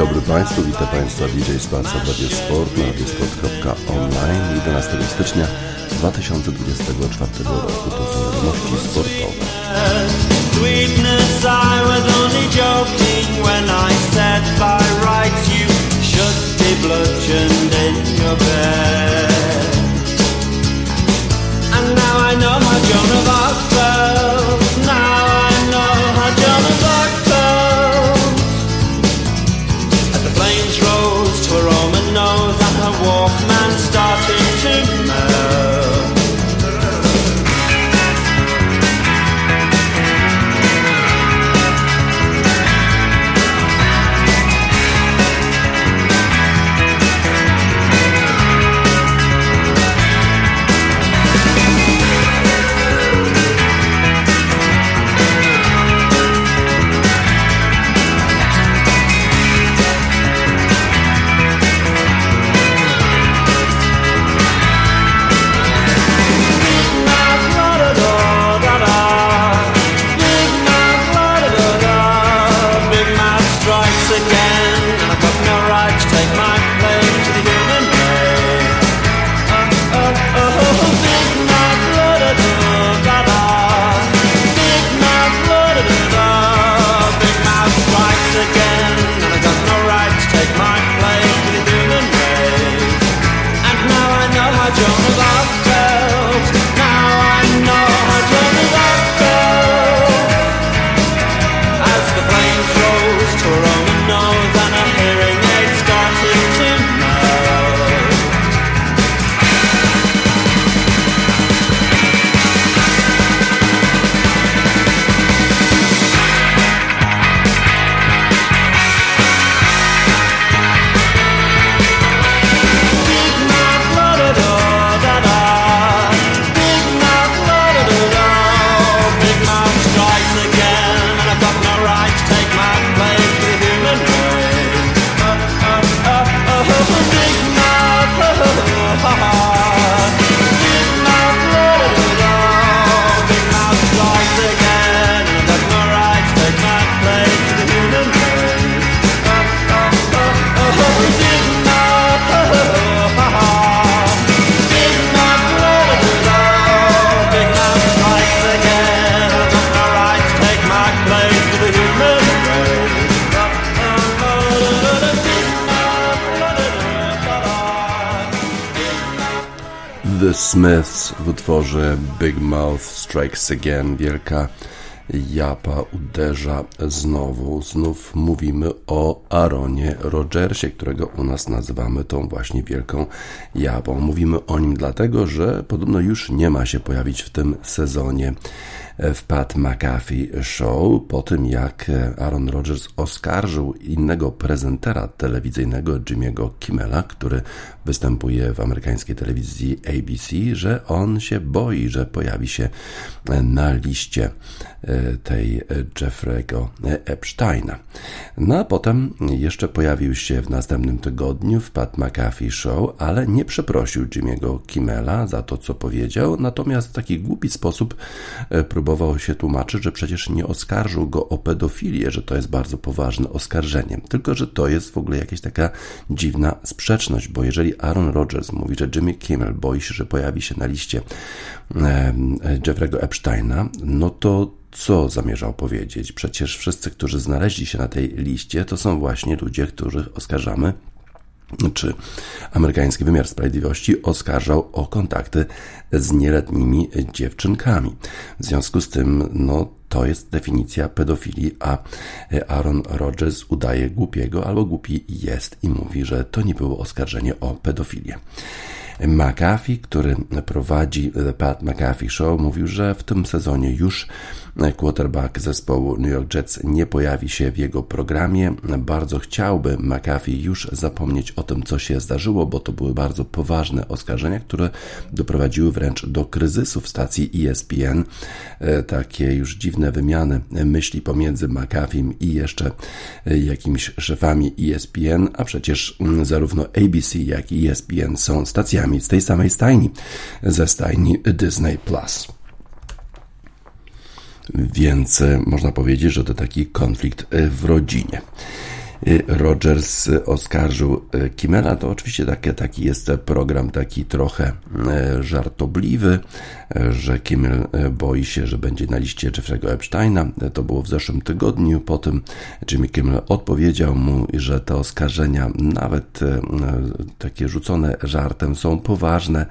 dobry 0.00 0.20
Państwu, 0.22 0.62
witam 0.62 0.86
Państwa 0.86 1.24
DJ 1.28 1.58
Sparsa 1.58 1.98
w 1.98 2.08
Radio 2.08 2.36
Sport 2.36 2.76
na 2.76 2.86
radiosport.online 2.86 4.56
11 4.56 4.90
stycznia 5.14 5.46
2024 5.90 7.44
roku. 7.44 7.90
To 7.90 8.12
są 8.12 8.20
wiadomości 8.24 8.88
sportowe. 8.88 9.32
Should 16.02 16.58
be 16.58 16.70
bludgeoned 16.82 17.74
in 17.74 18.22
your 18.22 18.36
bed. 18.36 19.79
Again. 173.50 173.96
Wielka 173.96 174.48
japa 175.30 175.84
uderza 175.92 176.64
znowu. 176.78 177.62
Znów 177.62 178.14
mówimy 178.14 178.70
o 178.86 179.20
Aaronie 179.28 179.94
Rodgersie, 180.00 180.70
którego 180.70 181.06
u 181.06 181.24
nas 181.24 181.48
nazywamy 181.48 182.04
tą 182.04 182.28
właśnie 182.28 182.62
wielką 182.62 183.06
japą. 183.54 184.00
Mówimy 184.00 184.46
o 184.46 184.58
nim 184.58 184.74
dlatego, 184.74 185.26
że 185.26 185.64
podobno 185.68 186.00
już 186.00 186.30
nie 186.30 186.50
ma 186.50 186.66
się 186.66 186.80
pojawić 186.80 187.22
w 187.22 187.30
tym 187.30 187.56
sezonie 187.62 188.32
w 189.14 189.22
Pat 189.22 189.56
McAfee 189.56 190.30
Show 190.42 191.02
po 191.08 191.22
tym, 191.22 191.46
jak 191.46 191.90
Aaron 192.18 192.48
Rodgers 192.48 192.88
oskarżył 192.96 193.74
innego 193.74 194.32
prezentera 194.32 195.08
telewizyjnego 195.08 196.00
Jimmy'ego 196.00 196.50
Kimmela, 196.58 197.02
który 197.02 197.42
występuje 197.84 198.54
w 198.54 198.60
amerykańskiej 198.60 199.16
telewizji 199.16 199.80
ABC, 199.88 200.36
że 200.52 200.86
on 200.86 201.20
się 201.20 201.40
boi, 201.40 201.88
że 201.88 202.06
pojawi 202.06 202.48
się 202.48 202.68
na 203.42 203.72
liście 203.72 204.30
e, 204.82 205.16
tej 205.16 205.62
Jeffrey'ego 206.00 206.66
Epsteina. 207.04 207.78
No 208.38 208.58
a 208.58 208.64
potem 208.64 209.14
jeszcze 209.20 209.68
pojawił 209.68 210.14
się 210.14 210.42
w 210.42 210.50
następnym 210.50 210.98
tygodniu 210.98 211.60
w 211.60 211.70
Pat 211.70 211.98
McAfee 211.98 212.50
Show, 212.50 212.90
ale 212.98 213.26
nie 213.26 213.44
przeprosił 213.44 214.06
Jimmy'ego 214.06 214.66
Kimmela 214.66 215.26
za 215.26 215.42
to, 215.42 215.56
co 215.56 215.74
powiedział, 215.74 216.36
natomiast 216.40 216.88
w 216.88 216.92
taki 216.92 217.20
głupi 217.20 217.50
sposób 217.50 217.96
e, 218.50 218.64
próbował 218.90 219.18
się 219.18 219.34
tłumaczyć, 219.34 219.84
że 219.84 219.92
przecież 219.92 220.28
nie 220.28 220.46
oskarżył 220.46 221.08
go 221.08 221.28
o 221.28 221.38
pedofilię, 221.38 222.10
że 222.10 222.22
to 222.22 222.36
jest 222.36 222.50
bardzo 222.50 222.78
poważne 222.78 223.28
oskarżenie, 223.28 224.00
tylko 224.08 224.34
że 224.34 224.46
to 224.46 224.68
jest 224.68 224.90
w 224.90 224.98
ogóle 224.98 225.18
jakaś 225.18 225.40
taka 225.40 225.70
dziwna 226.10 226.56
sprzeczność, 226.64 227.28
bo 227.28 227.44
jeżeli 227.44 227.80
Aaron 227.80 228.08
Rodgers 228.08 228.52
mówi, 228.52 228.76
że 228.78 228.88
Jimmy 228.94 229.14
Kimmel 229.14 229.54
boi 229.54 229.80
się, 229.80 229.94
że 229.94 230.06
pojawi 230.06 230.42
się 230.42 230.54
na 230.58 230.66
liście 230.66 231.00
Jeffrey'ego 232.66 233.04
Epsteina, 233.04 233.68
no 233.84 234.10
to 234.10 234.50
co 234.72 235.08
zamierzał 235.08 235.54
powiedzieć? 235.54 236.12
Przecież 236.12 236.58
wszyscy, 236.58 236.90
którzy 236.90 237.20
znaleźli 237.20 237.66
się 237.66 237.78
na 237.78 237.88
tej 237.88 238.08
liście, 238.08 238.64
to 238.64 238.76
są 238.76 238.98
właśnie 238.98 239.36
ludzie, 239.36 239.66
których 239.66 240.16
oskarżamy 240.16 240.72
czy 241.74 241.94
amerykański 242.52 243.04
wymiar 243.04 243.28
sprawiedliwości 243.28 244.02
oskarżał 244.02 244.68
o 244.72 244.86
kontakty 244.86 245.44
z 245.92 246.12
nieletnimi 246.12 246.90
dziewczynkami. 247.12 247.96
W 248.40 248.44
związku 248.44 248.80
z 248.80 248.88
tym, 248.88 249.28
no, 249.32 249.68
to 249.88 250.06
jest 250.06 250.30
definicja 250.30 250.88
pedofilii, 250.88 251.56
a 251.60 251.78
Aaron 252.48 252.82
Rodgers 252.88 253.44
udaje 253.48 253.90
głupiego 253.90 254.46
albo 254.46 254.64
głupi 254.64 255.04
jest 255.08 255.56
i 255.62 255.68
mówi, 255.68 256.04
że 256.04 256.24
to 256.24 256.42
nie 256.42 256.54
było 256.54 256.78
oskarżenie 256.78 257.40
o 257.40 257.54
pedofilię. 257.54 258.18
McAfee, 259.06 259.78
który 259.78 260.16
prowadzi 260.46 261.10
The 261.10 261.32
Pat 261.32 261.62
McAfee 261.62 262.10
Show, 262.10 262.40
mówił, 262.40 262.66
że 262.66 262.94
w 262.94 263.02
tym 263.02 263.26
sezonie 263.26 263.70
już 263.72 264.06
quarterback 264.76 265.38
zespołu 265.38 265.96
New 265.96 266.12
York 266.12 266.34
Jets 266.34 266.60
nie 266.64 266.86
pojawi 266.86 267.28
się 267.28 267.50
w 267.50 267.58
jego 267.58 267.82
programie. 267.82 268.54
Bardzo 268.78 269.18
chciałby 269.18 269.76
McAfee 269.78 270.42
już 270.42 270.68
zapomnieć 270.72 271.32
o 271.32 271.42
tym, 271.42 271.62
co 271.62 271.78
się 271.78 272.00
zdarzyło, 272.00 272.46
bo 272.46 272.60
to 272.60 272.72
były 272.72 272.94
bardzo 272.94 273.24
poważne 273.24 273.88
oskarżenia, 273.88 274.40
które 274.40 274.70
doprowadziły 275.12 275.72
wręcz 275.72 276.06
do 276.06 276.24
kryzysu 276.24 276.80
w 276.80 276.88
stacji 276.88 277.48
ESPN. 277.48 278.04
E, 278.58 278.82
takie 278.82 279.34
już 279.34 279.56
dziwne 279.56 279.92
wymiany 279.92 280.40
myśli 280.50 281.00
pomiędzy 281.00 281.48
McAfee 281.48 282.04
i 282.20 282.34
jeszcze 282.34 282.70
jakimiś 283.26 283.92
szefami 283.98 284.54
ESPN, 284.58 285.28
a 285.32 285.44
przecież 285.44 285.98
zarówno 286.22 286.66
ABC, 286.66 287.18
jak 287.18 287.52
i 287.52 287.68
ESPN 287.68 288.16
są 288.16 288.46
stacjami 288.46 289.00
z 289.00 289.08
tej 289.08 289.20
samej 289.20 289.50
stajni, 289.50 289.90
ze 290.42 290.66
stajni 290.66 291.18
Disney 291.24 291.78
Plus. 291.78 292.39
Więc 294.54 295.20
e, 295.20 295.42
można 295.46 295.72
powiedzieć, 295.72 296.12
że 296.12 296.24
to 296.24 296.34
taki 296.34 296.66
konflikt 296.66 297.26
e, 297.30 297.48
w 297.48 297.64
rodzinie. 297.64 298.20
Rogers 299.26 300.08
oskarżył 300.26 301.02
Kimmela. 301.36 301.76
To 301.76 301.90
oczywiście 301.90 302.26
taki, 302.26 302.54
taki 302.54 302.84
jest 302.84 303.10
program, 303.24 303.70
taki 303.70 304.04
trochę 304.04 304.52
żartobliwy, 305.20 306.18
że 306.90 307.18
Kimmel 307.18 307.66
boi 307.90 308.24
się, 308.24 308.46
że 308.46 308.58
będzie 308.58 308.86
na 308.86 308.98
liście 308.98 309.30
Jeffrey'ego 309.30 309.70
Epsteina. 309.70 310.26
To 310.52 310.62
było 310.62 310.82
w 310.82 310.88
zeszłym 310.88 311.22
tygodniu. 311.22 311.80
Potem 311.80 312.22
Jimmy 312.70 312.88
Kimmel 312.88 313.20
odpowiedział 313.28 313.94
mu, 313.94 314.26
że 314.34 314.60
te 314.60 314.76
oskarżenia, 314.76 315.50
nawet 315.58 316.20
takie 317.18 317.48
rzucone 317.48 317.96
żartem, 318.02 318.56
są 318.56 318.78
poważne 318.78 319.46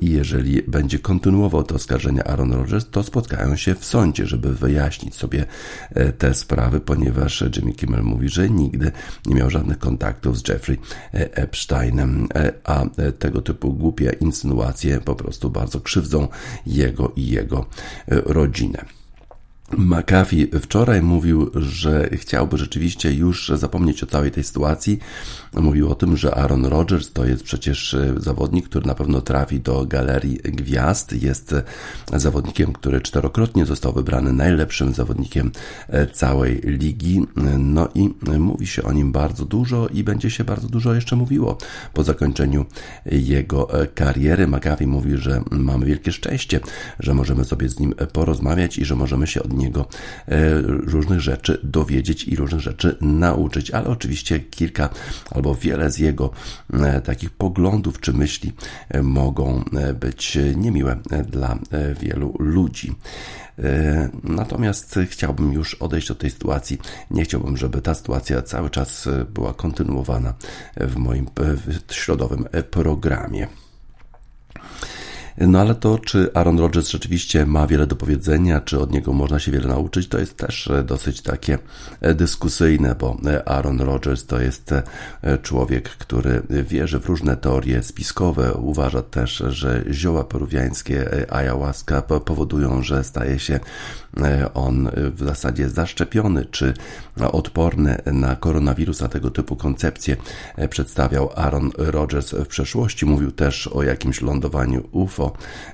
i 0.00 0.10
jeżeli 0.10 0.62
będzie 0.62 0.98
kontynuował 0.98 1.62
te 1.62 1.74
oskarżenia 1.74 2.24
Aaron 2.24 2.52
Rodgers, 2.52 2.90
to 2.90 3.02
spotkają 3.02 3.56
się 3.56 3.74
w 3.74 3.84
sądzie, 3.84 4.26
żeby 4.26 4.54
wyjaśnić 4.54 5.14
sobie 5.14 5.44
te 6.18 6.34
sprawy, 6.34 6.80
ponieważ 6.80 7.44
Jimmy 7.56 7.72
Kimmel 7.72 8.02
mówi, 8.02 8.28
że 8.28 8.48
nigdy 8.72 8.92
nie 9.26 9.34
miał 9.34 9.50
żadnych 9.50 9.78
kontaktów 9.78 10.38
z 10.38 10.48
Jeffrey 10.48 10.78
Epsteinem, 11.12 12.28
a 12.64 12.84
tego 13.18 13.42
typu 13.42 13.72
głupie 13.72 14.16
insynuacje 14.20 15.00
po 15.00 15.14
prostu 15.14 15.50
bardzo 15.50 15.80
krzywdzą 15.80 16.28
jego 16.66 17.12
i 17.16 17.26
jego 17.26 17.66
rodzinę. 18.08 18.84
McAfee 19.70 20.46
wczoraj 20.60 21.02
mówił, 21.02 21.50
że 21.54 22.08
chciałby 22.12 22.58
rzeczywiście 22.58 23.12
już 23.12 23.48
zapomnieć 23.54 24.02
o 24.02 24.06
całej 24.06 24.30
tej 24.30 24.44
sytuacji. 24.44 24.98
Mówił 25.54 25.90
o 25.90 25.94
tym, 25.94 26.16
że 26.16 26.34
Aaron 26.34 26.64
Rodgers 26.64 27.12
to 27.12 27.24
jest 27.26 27.42
przecież 27.42 27.96
zawodnik, 28.16 28.68
który 28.68 28.86
na 28.86 28.94
pewno 28.94 29.20
trafi 29.20 29.60
do 29.60 29.86
galerii 29.86 30.38
gwiazd. 30.44 31.22
Jest 31.22 31.54
zawodnikiem, 32.12 32.72
który 32.72 33.00
czterokrotnie 33.00 33.66
został 33.66 33.92
wybrany 33.92 34.32
najlepszym 34.32 34.94
zawodnikiem 34.94 35.50
całej 36.12 36.60
ligi. 36.64 37.26
No 37.58 37.88
i 37.94 38.10
mówi 38.38 38.66
się 38.66 38.82
o 38.82 38.92
nim 38.92 39.12
bardzo 39.12 39.44
dużo 39.44 39.88
i 39.88 40.04
będzie 40.04 40.30
się 40.30 40.44
bardzo 40.44 40.68
dużo 40.68 40.94
jeszcze 40.94 41.16
mówiło 41.16 41.58
po 41.92 42.04
zakończeniu 42.04 42.64
jego 43.06 43.68
kariery. 43.94 44.46
McAfee 44.46 44.86
mówi, 44.86 45.16
że 45.16 45.42
mamy 45.50 45.86
wielkie 45.86 46.12
szczęście, 46.12 46.60
że 46.98 47.14
możemy 47.14 47.44
sobie 47.44 47.68
z 47.68 47.78
nim 47.78 47.94
porozmawiać 48.12 48.78
i 48.78 48.84
że 48.84 48.96
możemy 48.96 49.26
się 49.26 49.42
od 49.42 49.52
niego 49.52 49.61
e, 49.68 50.60
różnych 50.62 51.20
rzeczy 51.20 51.60
dowiedzieć 51.62 52.24
i 52.24 52.36
różnych 52.36 52.60
rzeczy 52.60 52.96
nauczyć, 53.00 53.70
ale 53.70 53.88
oczywiście 53.88 54.40
kilka 54.40 54.88
albo 55.30 55.54
wiele 55.54 55.90
z 55.90 55.98
jego 55.98 56.30
e, 56.72 57.00
takich 57.00 57.30
poglądów 57.30 58.00
czy 58.00 58.12
myśli 58.12 58.52
e, 58.88 59.02
mogą 59.02 59.64
być 60.00 60.38
niemiłe 60.56 60.98
dla 61.30 61.58
wielu 62.00 62.36
ludzi. 62.38 62.94
Natomiast 64.24 64.98
chciałbym 65.10 65.52
już 65.52 65.74
odejść 65.74 66.10
od 66.10 66.18
tej 66.18 66.30
sytuacji. 66.30 66.78
Nie 67.10 67.24
chciałbym, 67.24 67.56
żeby 67.56 67.82
ta 67.82 67.94
sytuacja 67.94 68.42
cały 68.42 68.70
czas 68.70 69.08
była 69.34 69.54
kontynuowana 69.54 70.34
w 70.76 70.96
moim 70.96 71.26
środowym 71.90 72.44
programie. 72.70 73.46
No 75.38 75.60
ale 75.60 75.74
to, 75.74 75.98
czy 75.98 76.30
Aaron 76.34 76.58
Rodgers 76.58 76.88
rzeczywiście 76.88 77.46
ma 77.46 77.66
wiele 77.66 77.86
do 77.86 77.96
powiedzenia, 77.96 78.60
czy 78.60 78.80
od 78.80 78.92
niego 78.92 79.12
można 79.12 79.38
się 79.38 79.52
wiele 79.52 79.68
nauczyć, 79.68 80.08
to 80.08 80.18
jest 80.18 80.36
też 80.36 80.68
e, 80.68 80.82
dosyć 80.82 81.22
takie 81.22 81.58
e, 82.00 82.14
dyskusyjne, 82.14 82.94
bo 82.94 83.16
e, 83.26 83.48
Aaron 83.48 83.80
Rodgers 83.80 84.26
to 84.26 84.40
jest 84.40 84.74
człowiek, 85.42 85.88
który 85.88 86.42
wierzy 86.50 87.00
w 87.00 87.06
różne 87.06 87.36
teorie 87.36 87.82
spiskowe. 87.82 88.54
Uważa 88.54 89.02
też, 89.02 89.42
że 89.48 89.84
zioła 89.90 90.24
peruwiańskie 90.24 91.26
ayahuasca 91.32 92.02
powodują, 92.02 92.82
że 92.82 93.04
staje 93.04 93.38
się 93.38 93.60
on 94.54 94.90
w 94.94 95.24
zasadzie 95.24 95.68
zaszczepiony 95.68 96.44
czy 96.44 96.74
odporny 97.32 97.98
na 98.06 98.36
koronawirusa. 98.36 99.08
Tego 99.08 99.30
typu 99.30 99.56
koncepcje 99.56 100.16
przedstawiał 100.70 101.30
Aaron 101.36 101.70
Rodgers 101.78 102.32
w 102.32 102.46
przeszłości. 102.46 103.06
Mówił 103.06 103.32
też 103.32 103.66
o 103.66 103.82
jakimś 103.82 104.22
lądowaniu 104.22 104.88
UFO 104.92 105.32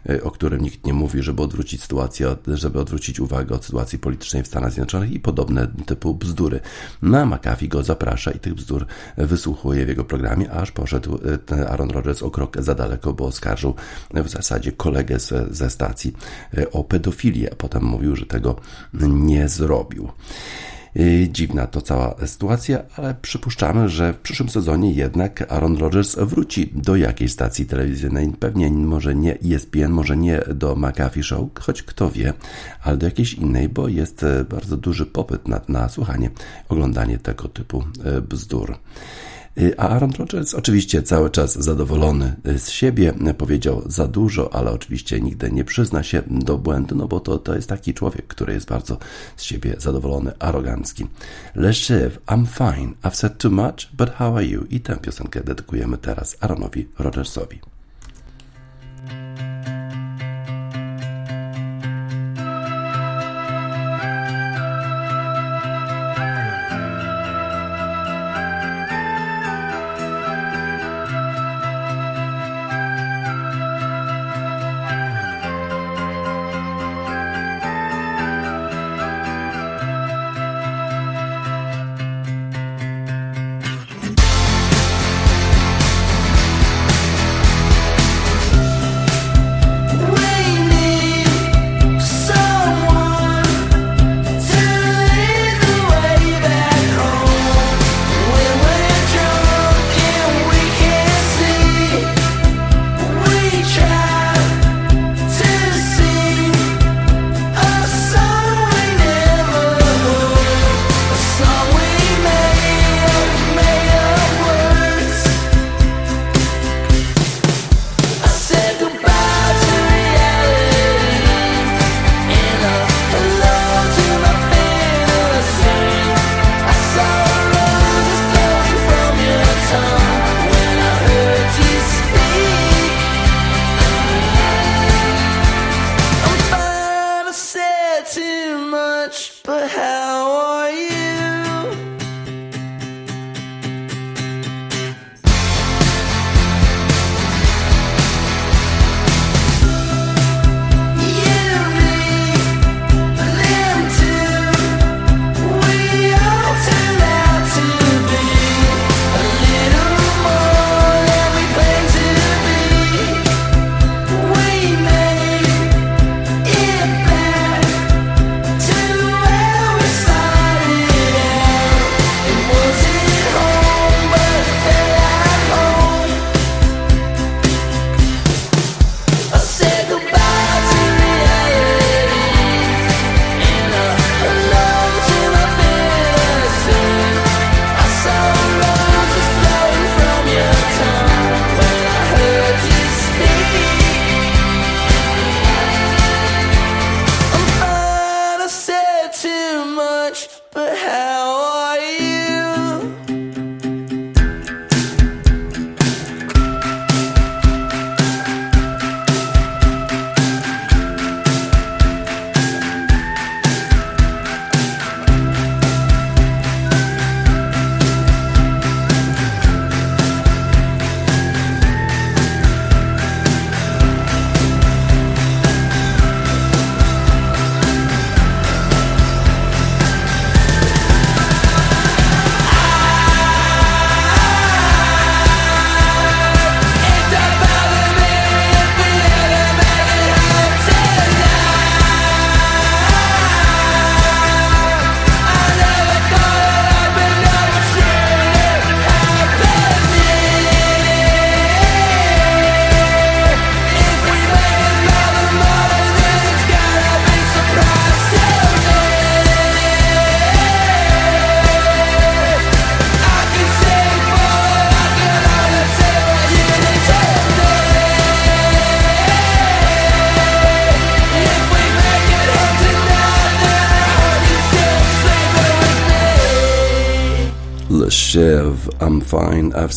E, 0.09 0.23
o 0.23 0.31
którym 0.31 0.63
nikt 0.63 0.87
nie 0.87 0.93
mówi, 0.93 1.23
żeby 1.23 1.43
odwrócić 1.43 1.83
sytuację, 1.83 2.37
żeby 2.47 2.81
odwrócić 2.81 3.21
uwagę 3.21 3.55
od 3.55 3.65
sytuacji 3.65 3.99
politycznej 3.99 4.43
w 4.43 4.47
Stanach 4.47 4.73
Zjednoczonych 4.73 5.13
i 5.13 5.21
podobne 5.21 5.69
typu 5.87 6.15
bzdury. 6.15 6.61
Na 7.03 7.27
McAfee 7.27 7.69
go 7.69 7.83
zaprasza 7.83 8.31
i 8.31 8.39
tych 8.39 8.55
bzdur 8.55 8.87
wysłuchuje 9.17 9.87
w 9.87 9.89
jego 9.89 10.05
programie, 10.05 10.51
aż 10.51 10.73
poszedł 10.73 11.19
e, 11.53 11.69
Aaron 11.71 11.91
Rodgers 11.91 12.23
o 12.23 12.31
krok 12.31 12.57
za 12.63 12.75
daleko, 12.75 13.13
bo 13.13 13.27
oskarżył 13.27 13.75
w 14.15 14.29
zasadzie 14.29 14.73
kolegę 14.73 15.19
ze, 15.19 15.47
ze 15.51 15.71
stacji 15.71 16.13
e, 16.59 16.71
o 16.71 16.85
pedofilię, 16.85 17.51
potem 17.59 17.85
mówił, 17.85 18.17
że 18.17 18.27
tego 18.29 18.57
nie 19.09 19.49
zrobił. 19.49 20.09
Dziwna 21.29 21.67
to 21.67 21.81
cała 21.83 22.15
sytuacja, 22.27 22.83
ale 22.97 23.15
przypuszczamy, 23.23 23.89
że 23.89 24.13
w 24.13 24.19
przyszłym 24.19 24.49
sezonie 24.49 24.93
jednak 24.93 25.53
Aaron 25.53 25.77
Rodgers 25.77 26.17
wróci 26.17 26.71
do 26.75 26.97
jakiejś 26.97 27.33
stacji 27.33 27.67
telewizyjnej. 27.67 28.33
Pewnie 28.41 28.71
może 28.71 29.15
nie 29.15 29.39
ESPN, 29.41 29.91
może 29.91 30.17
nie 30.17 30.41
do 30.55 30.77
McAfee 30.77 31.23
Show, 31.23 31.49
choć 31.61 31.83
kto 31.83 32.11
wie, 32.11 32.33
ale 32.83 32.97
do 32.97 33.07
jakiejś 33.07 33.35
innej, 33.35 33.69
bo 33.69 33.89
jest 33.89 34.23
e, 34.23 34.45
bardzo 34.45 34.77
duży 34.77 35.07
popyt 35.07 35.49
na, 35.49 35.61
na 35.69 35.89
słuchanie, 35.89 36.31
oglądanie 36.69 37.19
tego 37.19 37.49
typu 37.49 37.85
e, 38.05 38.21
bzdur. 38.21 38.77
Y, 39.59 39.75
a 39.77 39.89
Aaron 39.89 40.13
Rodgers 40.19 40.55
oczywiście 40.55 41.03
cały 41.03 41.31
czas 41.31 41.55
zadowolony 41.55 42.37
y, 42.47 42.59
z 42.59 42.71
siebie, 42.71 43.15
powiedział 43.39 43.83
za 43.87 44.09
dużo, 44.09 44.55
ale 44.55 44.71
oczywiście 44.71 45.21
nigdy 45.21 45.51
nie 45.53 45.65
przyzna 45.65 46.03
się 46.03 46.23
do 46.31 46.59
błędu, 46.59 46.95
no 46.95 47.09
bo 47.09 47.21
to, 47.21 47.39
to 47.39 47.55
jest 47.55 47.69
taki 47.69 47.95
człowiek, 47.95 48.27
który 48.27 48.53
jest 48.53 48.69
bardzo 48.69 48.99
z 49.37 49.43
siebie 49.43 49.75
zadowolony, 49.79 50.33
arogancki. 50.39 51.07
Let's 51.57 51.91
live, 51.91 52.19
I'm 52.27 52.47
fine, 52.47 52.93
I've 53.03 53.15
said 53.15 53.39
too 53.39 53.51
much, 53.51 53.89
but 53.93 54.11
how 54.11 54.37
are 54.37 54.47
you? 54.47 54.65
I 54.71 54.81
tę 54.81 54.97
piosenkę 54.97 55.41
dedykujemy 55.41 55.99
teraz 55.99 56.37
Aaronowi 56.41 56.89
Rodgersowi. 56.99 57.78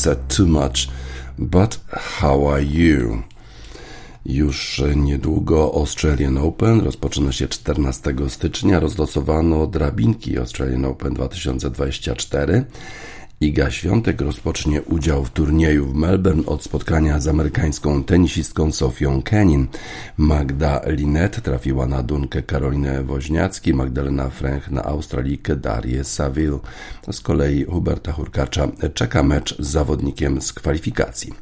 Said 0.02 0.18
too 0.38 0.48
much, 0.48 0.88
but 1.38 1.80
how 1.92 2.48
are 2.48 2.64
you? 2.64 3.24
Już 4.26 4.82
niedługo 4.96 5.74
Australian 5.74 6.38
Open 6.38 6.82
rozpoczyna 6.82 7.32
się 7.32 7.48
14 7.48 8.14
stycznia. 8.28 8.80
Rozlosowano 8.80 9.68
drabinki 9.68 10.38
Australian 10.38 10.86
Open 10.86 11.14
2024. 11.14 12.66
Iga 13.42 13.72
Świątek 13.72 14.22
rozpocznie 14.22 14.82
udział 14.82 15.24
w 15.24 15.30
turnieju 15.30 15.86
w 15.86 15.96
Melbourne 15.96 16.46
od 16.46 16.64
spotkania 16.64 17.20
z 17.20 17.28
amerykańską 17.28 18.04
tenisistką 18.04 18.72
Sofią 18.72 19.22
Kenin. 19.22 19.68
Magda 20.18 20.82
Linet 20.86 21.44
trafiła 21.44 21.88
na 21.88 22.04
Dunkę 22.04 22.42
Karolinę 22.42 23.04
Woźniacki, 23.04 23.74
Magdalena 23.74 24.30
Fręch 24.30 24.72
na 24.72 24.84
Australijkę 24.84 25.56
Darię 25.56 26.04
Saville. 26.04 26.60
Z 27.12 27.22
kolei 27.22 27.66
Huberta 27.66 28.12
Hurkacza 28.12 28.68
czeka 28.94 29.24
mecz 29.24 29.56
z 29.60 29.68
zawodnikiem 29.68 30.42
z 30.42 30.54
kwalifikacji. 30.54 31.34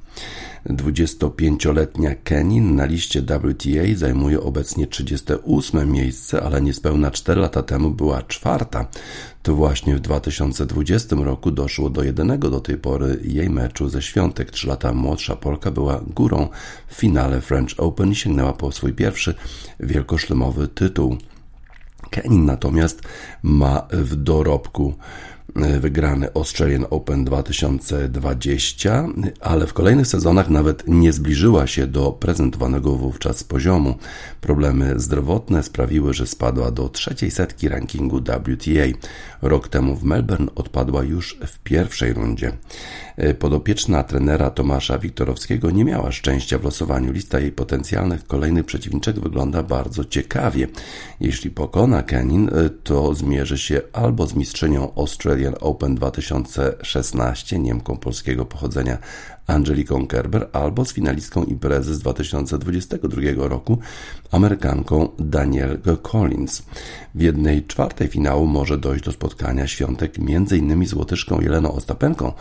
25-letnia 0.65 2.15
Kenin 2.15 2.75
na 2.75 2.85
liście 2.85 3.21
WTA 3.21 3.95
zajmuje 3.95 4.41
obecnie 4.41 4.87
38 4.87 5.91
miejsce, 5.91 6.43
ale 6.43 6.61
niespełna 6.61 7.11
4 7.11 7.41
lata 7.41 7.63
temu 7.63 7.91
była 7.91 8.21
czwarta. 8.21 8.87
To 9.43 9.55
właśnie 9.55 9.95
w 9.95 9.99
2020 9.99 11.15
roku 11.15 11.51
doszło 11.51 11.89
do 11.89 12.03
jedynego 12.03 12.49
do 12.49 12.59
tej 12.59 12.77
pory 12.77 13.19
jej 13.23 13.49
meczu 13.49 13.89
ze 13.89 14.01
świątek. 14.01 14.51
Trzy 14.51 14.67
lata 14.67 14.93
młodsza 14.93 15.35
Polka 15.35 15.71
była 15.71 16.01
górą 16.15 16.47
w 16.87 16.93
finale 16.93 17.41
French 17.41 17.73
Open 17.77 18.11
i 18.11 18.15
sięgnęła 18.15 18.53
po 18.53 18.71
swój 18.71 18.93
pierwszy 18.93 19.35
wielkoszlemowy 19.79 20.67
tytuł. 20.67 21.17
Kenin 22.09 22.45
natomiast 22.45 23.01
ma 23.43 23.87
w 23.91 24.15
dorobku 24.15 24.93
wygrany 25.79 26.34
Australian 26.34 26.86
Open 26.89 27.25
2020, 27.25 29.08
ale 29.39 29.68
w 29.68 29.74
kolejnych 29.74 30.08
sezonach 30.08 30.50
nawet 30.50 30.84
nie 30.88 31.13
zbliżyła 31.13 31.68
się 31.68 31.88
do 31.88 32.12
prezentowanego 32.12 32.96
wówczas 32.96 33.44
poziomu. 33.44 33.96
Problemy 34.41 35.00
zdrowotne 35.00 35.63
sprawiły, 35.63 36.13
że 36.13 36.27
spadła 36.27 36.72
do 36.72 36.89
trzeciej 36.89 37.32
setki 37.32 37.70
rankingu 37.70 38.20
WTA. 38.20 39.00
Rok 39.41 39.68
temu 39.68 39.96
w 39.96 40.03
Melbourne 40.03 40.56
odpadła 40.56 41.03
już 41.03 41.38
w 41.48 41.60
pierwszej 41.60 42.13
rundzie. 42.13 42.51
Podopieczna 43.39 44.03
trenera 44.03 44.50
Tomasza 44.50 45.00
Wiktorowskiego 45.00 45.72
nie 45.72 45.86
miała 45.86 46.12
szczęścia 46.12 46.60
w 46.60 46.63
losowaniu. 46.63 47.12
Lista 47.12 47.39
jej 47.39 47.51
potencjalnych 47.51 48.27
kolejnych 48.27 48.65
przeciwniczek 48.65 49.20
wygląda 49.20 49.63
bardzo 49.63 50.06
ciekawie. 50.06 50.68
Jeśli 51.20 51.51
pokona 51.51 52.03
Kenin, 52.03 52.50
to 52.84 53.15
zmierzy 53.15 53.58
się 53.58 53.82
albo 53.94 54.27
z 54.27 54.36
mistrzynią 54.36 54.94
Australian 54.96 55.38
Australian 55.39 55.55
Open 55.62 55.96
2016 55.96 57.60
Niemką 57.60 57.98
polskiego 57.98 58.46
pochodzenia 58.46 58.98
Angeliką 59.48 60.08
Kerber 60.08 60.50
albo 60.53 60.86
z 60.86 60.93
finalistką 60.93 61.43
imprezy 61.43 61.96
z 61.96 62.00
2022 62.00 63.22
roku 63.48 63.79
Amerykanką 64.31 65.10
Daniel 65.19 65.79
Collins. 66.12 66.63
W 67.15 67.22
jednej 67.22 67.65
czwartej 67.65 68.08
finału 68.08 68.48
może 68.48 68.77
dojść 68.77 69.03
do 69.03 69.12
spotkania 69.12 69.67
świątek 69.67 70.13
m.in. 70.19 70.88
z 70.88 70.93
Łotyszką 70.93 71.41
Jeleną 71.41 71.72
Ostapenką, 71.72 72.34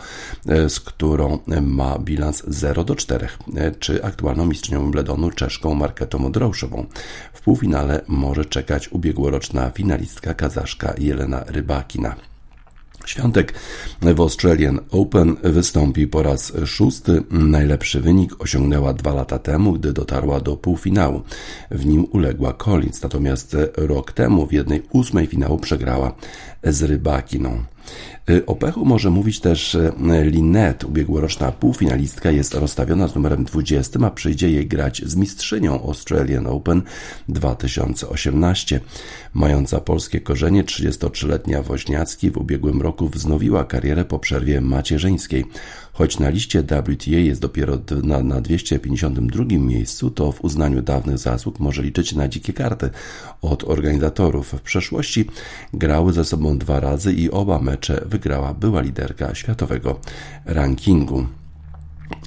e, 0.47 0.69
z 0.69 0.79
którą 0.79 1.39
ma 1.61 1.99
bilans 1.99 2.43
0 2.47 2.83
do 2.83 2.95
4, 2.95 3.27
e, 3.55 3.71
czy 3.71 4.03
aktualną 4.03 4.45
mistrzynią 4.45 4.81
Wimbledonu 4.81 5.31
Czeszką 5.31 5.73
Marketą 5.73 6.19
Modrouszową. 6.19 6.85
W 7.33 7.41
półfinale 7.41 8.01
może 8.07 8.45
czekać 8.45 8.89
ubiegłoroczna 8.91 9.69
finalistka 9.69 10.33
kazaszka 10.33 10.93
Jelena 10.97 11.43
Rybakina. 11.47 12.15
Świątek 13.05 13.53
w 14.01 14.19
Australian 14.19 14.79
Open 14.91 15.35
wystąpi 15.43 16.07
po 16.07 16.23
raz 16.23 16.53
szósty. 16.65 17.23
Najlepszy 17.31 18.01
wynik 18.01 18.41
osiągnęła 18.41 18.93
dwa 18.93 19.13
lata 19.13 19.39
temu, 19.39 19.73
gdy 19.73 19.93
dotarła 19.93 20.39
do 20.39 20.57
półfinału. 20.57 21.21
W 21.71 21.85
nim 21.85 22.05
uległa 22.11 22.53
Collins, 22.53 23.01
natomiast 23.01 23.57
rok 23.77 24.11
temu 24.11 24.47
w 24.47 24.53
jednej 24.53 24.83
ósmej 24.93 25.27
finału 25.27 25.57
przegrała 25.57 26.15
z 26.63 26.83
Rybakiną. 26.83 27.63
Y, 28.29 28.45
o 28.45 28.55
pechu 28.55 28.85
może 28.85 29.09
mówić 29.09 29.39
też 29.39 29.77
Linet, 30.23 30.83
ubiegłoroczna 30.83 31.51
półfinalistka, 31.51 32.31
jest 32.31 32.53
rozstawiona 32.53 33.07
z 33.07 33.15
numerem 33.15 33.43
20, 33.43 33.99
a 34.05 34.09
przyjdzie 34.11 34.51
jej 34.51 34.67
grać 34.67 35.01
z 35.05 35.15
mistrzynią 35.15 35.81
Australian 35.83 36.47
Open 36.47 36.81
2018. 37.29 38.79
Mająca 39.33 39.79
polskie 39.79 40.21
korzenie, 40.21 40.63
33-letnia 40.63 41.63
Woźniacki 41.63 42.31
w 42.31 42.37
ubiegłym 42.37 42.81
roku 42.81 43.09
wznowiła 43.09 43.65
karierę 43.65 44.05
po 44.05 44.19
przerwie 44.19 44.61
macierzyńskiej. 44.61 45.45
Choć 45.99 46.19
na 46.19 46.29
liście 46.29 46.63
WTA 46.63 47.11
jest 47.11 47.41
dopiero 47.41 47.77
na, 48.03 48.23
na 48.23 48.41
252 48.41 49.45
miejscu, 49.57 50.11
to 50.11 50.31
w 50.31 50.43
uznaniu 50.43 50.81
dawnych 50.81 51.17
zasług 51.17 51.59
może 51.59 51.83
liczyć 51.83 52.13
na 52.13 52.27
dzikie 52.27 52.53
karty 52.53 52.89
od 53.41 53.63
organizatorów. 53.63 54.53
W 54.53 54.61
przeszłości 54.61 55.25
grały 55.73 56.13
ze 56.13 56.25
sobą 56.25 56.57
dwa 56.57 56.79
razy 56.79 57.13
i 57.13 57.31
oba 57.31 57.59
mecze 57.59 58.01
wygrała 58.05 58.53
była 58.53 58.81
liderka 58.81 59.35
światowego 59.35 59.99
rankingu. 60.45 61.25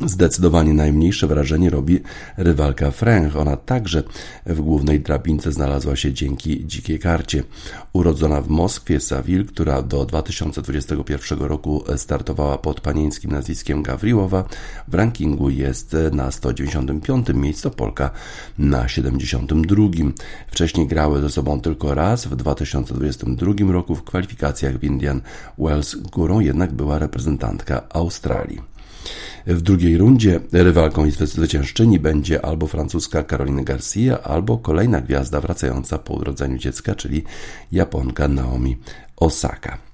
Zdecydowanie 0.07 0.75
najmniejsze 0.75 1.27
wrażenie 1.27 1.71
robi 1.71 2.01
rywalka 2.37 2.91
Fręch. 2.91 3.37
Ona 3.37 3.57
także 3.57 4.03
w 4.47 4.61
głównej 4.61 5.01
drabince 5.01 5.53
znalazła 5.53 5.97
się 5.97 6.13
dzięki 6.13 6.67
dzikiej 6.67 6.99
karcie. 6.99 7.43
Urodzona 7.93 8.41
w 8.41 8.49
Moskwie, 8.49 9.01
Savil, 9.01 9.47
która 9.47 9.83
do 9.83 10.05
2021 10.05 11.39
roku 11.39 11.85
startowała 11.97 12.59
pod 12.59 12.81
panieńskim 12.81 13.33
nazwiskiem 13.33 13.83
Gawriłowa, 13.83 14.45
w 14.89 14.95
rankingu 14.95 15.51
jest 15.51 15.97
na 16.13 16.31
195 16.31 17.29
miejscu, 17.35 17.71
Polka 17.71 18.11
na 18.59 18.89
72. 18.89 19.89
Wcześniej 20.49 20.87
grały 20.87 21.21
ze 21.21 21.31
sobą 21.31 21.61
tylko 21.61 21.95
raz 21.95 22.27
w 22.27 22.37
2022 22.37 23.73
roku 23.73 23.95
w 23.95 24.05
kwalifikacjach 24.05 24.79
w 24.79 24.85
Indian 24.85 25.21
Wells. 25.59 25.95
Górą 25.95 26.41
jednak 26.41 26.73
była 26.73 26.99
reprezentantka 26.99 27.83
Australii. 27.91 28.72
W 29.47 29.61
drugiej 29.61 29.99
rundzie 29.99 30.41
rywalką 30.53 31.11
zwyciężczyni 31.11 31.99
będzie 31.99 32.45
albo 32.45 32.67
francuska 32.67 33.23
Caroline 33.23 33.65
Garcia, 33.65 34.23
albo 34.23 34.59
kolejna 34.59 35.01
gwiazda 35.01 35.41
wracająca 35.41 35.99
po 35.99 36.15
urodzeniu 36.15 36.59
dziecka, 36.59 36.95
czyli 36.95 37.25
Japonka 37.73 38.29
Naomi 38.29 38.77
Osaka. 39.17 39.92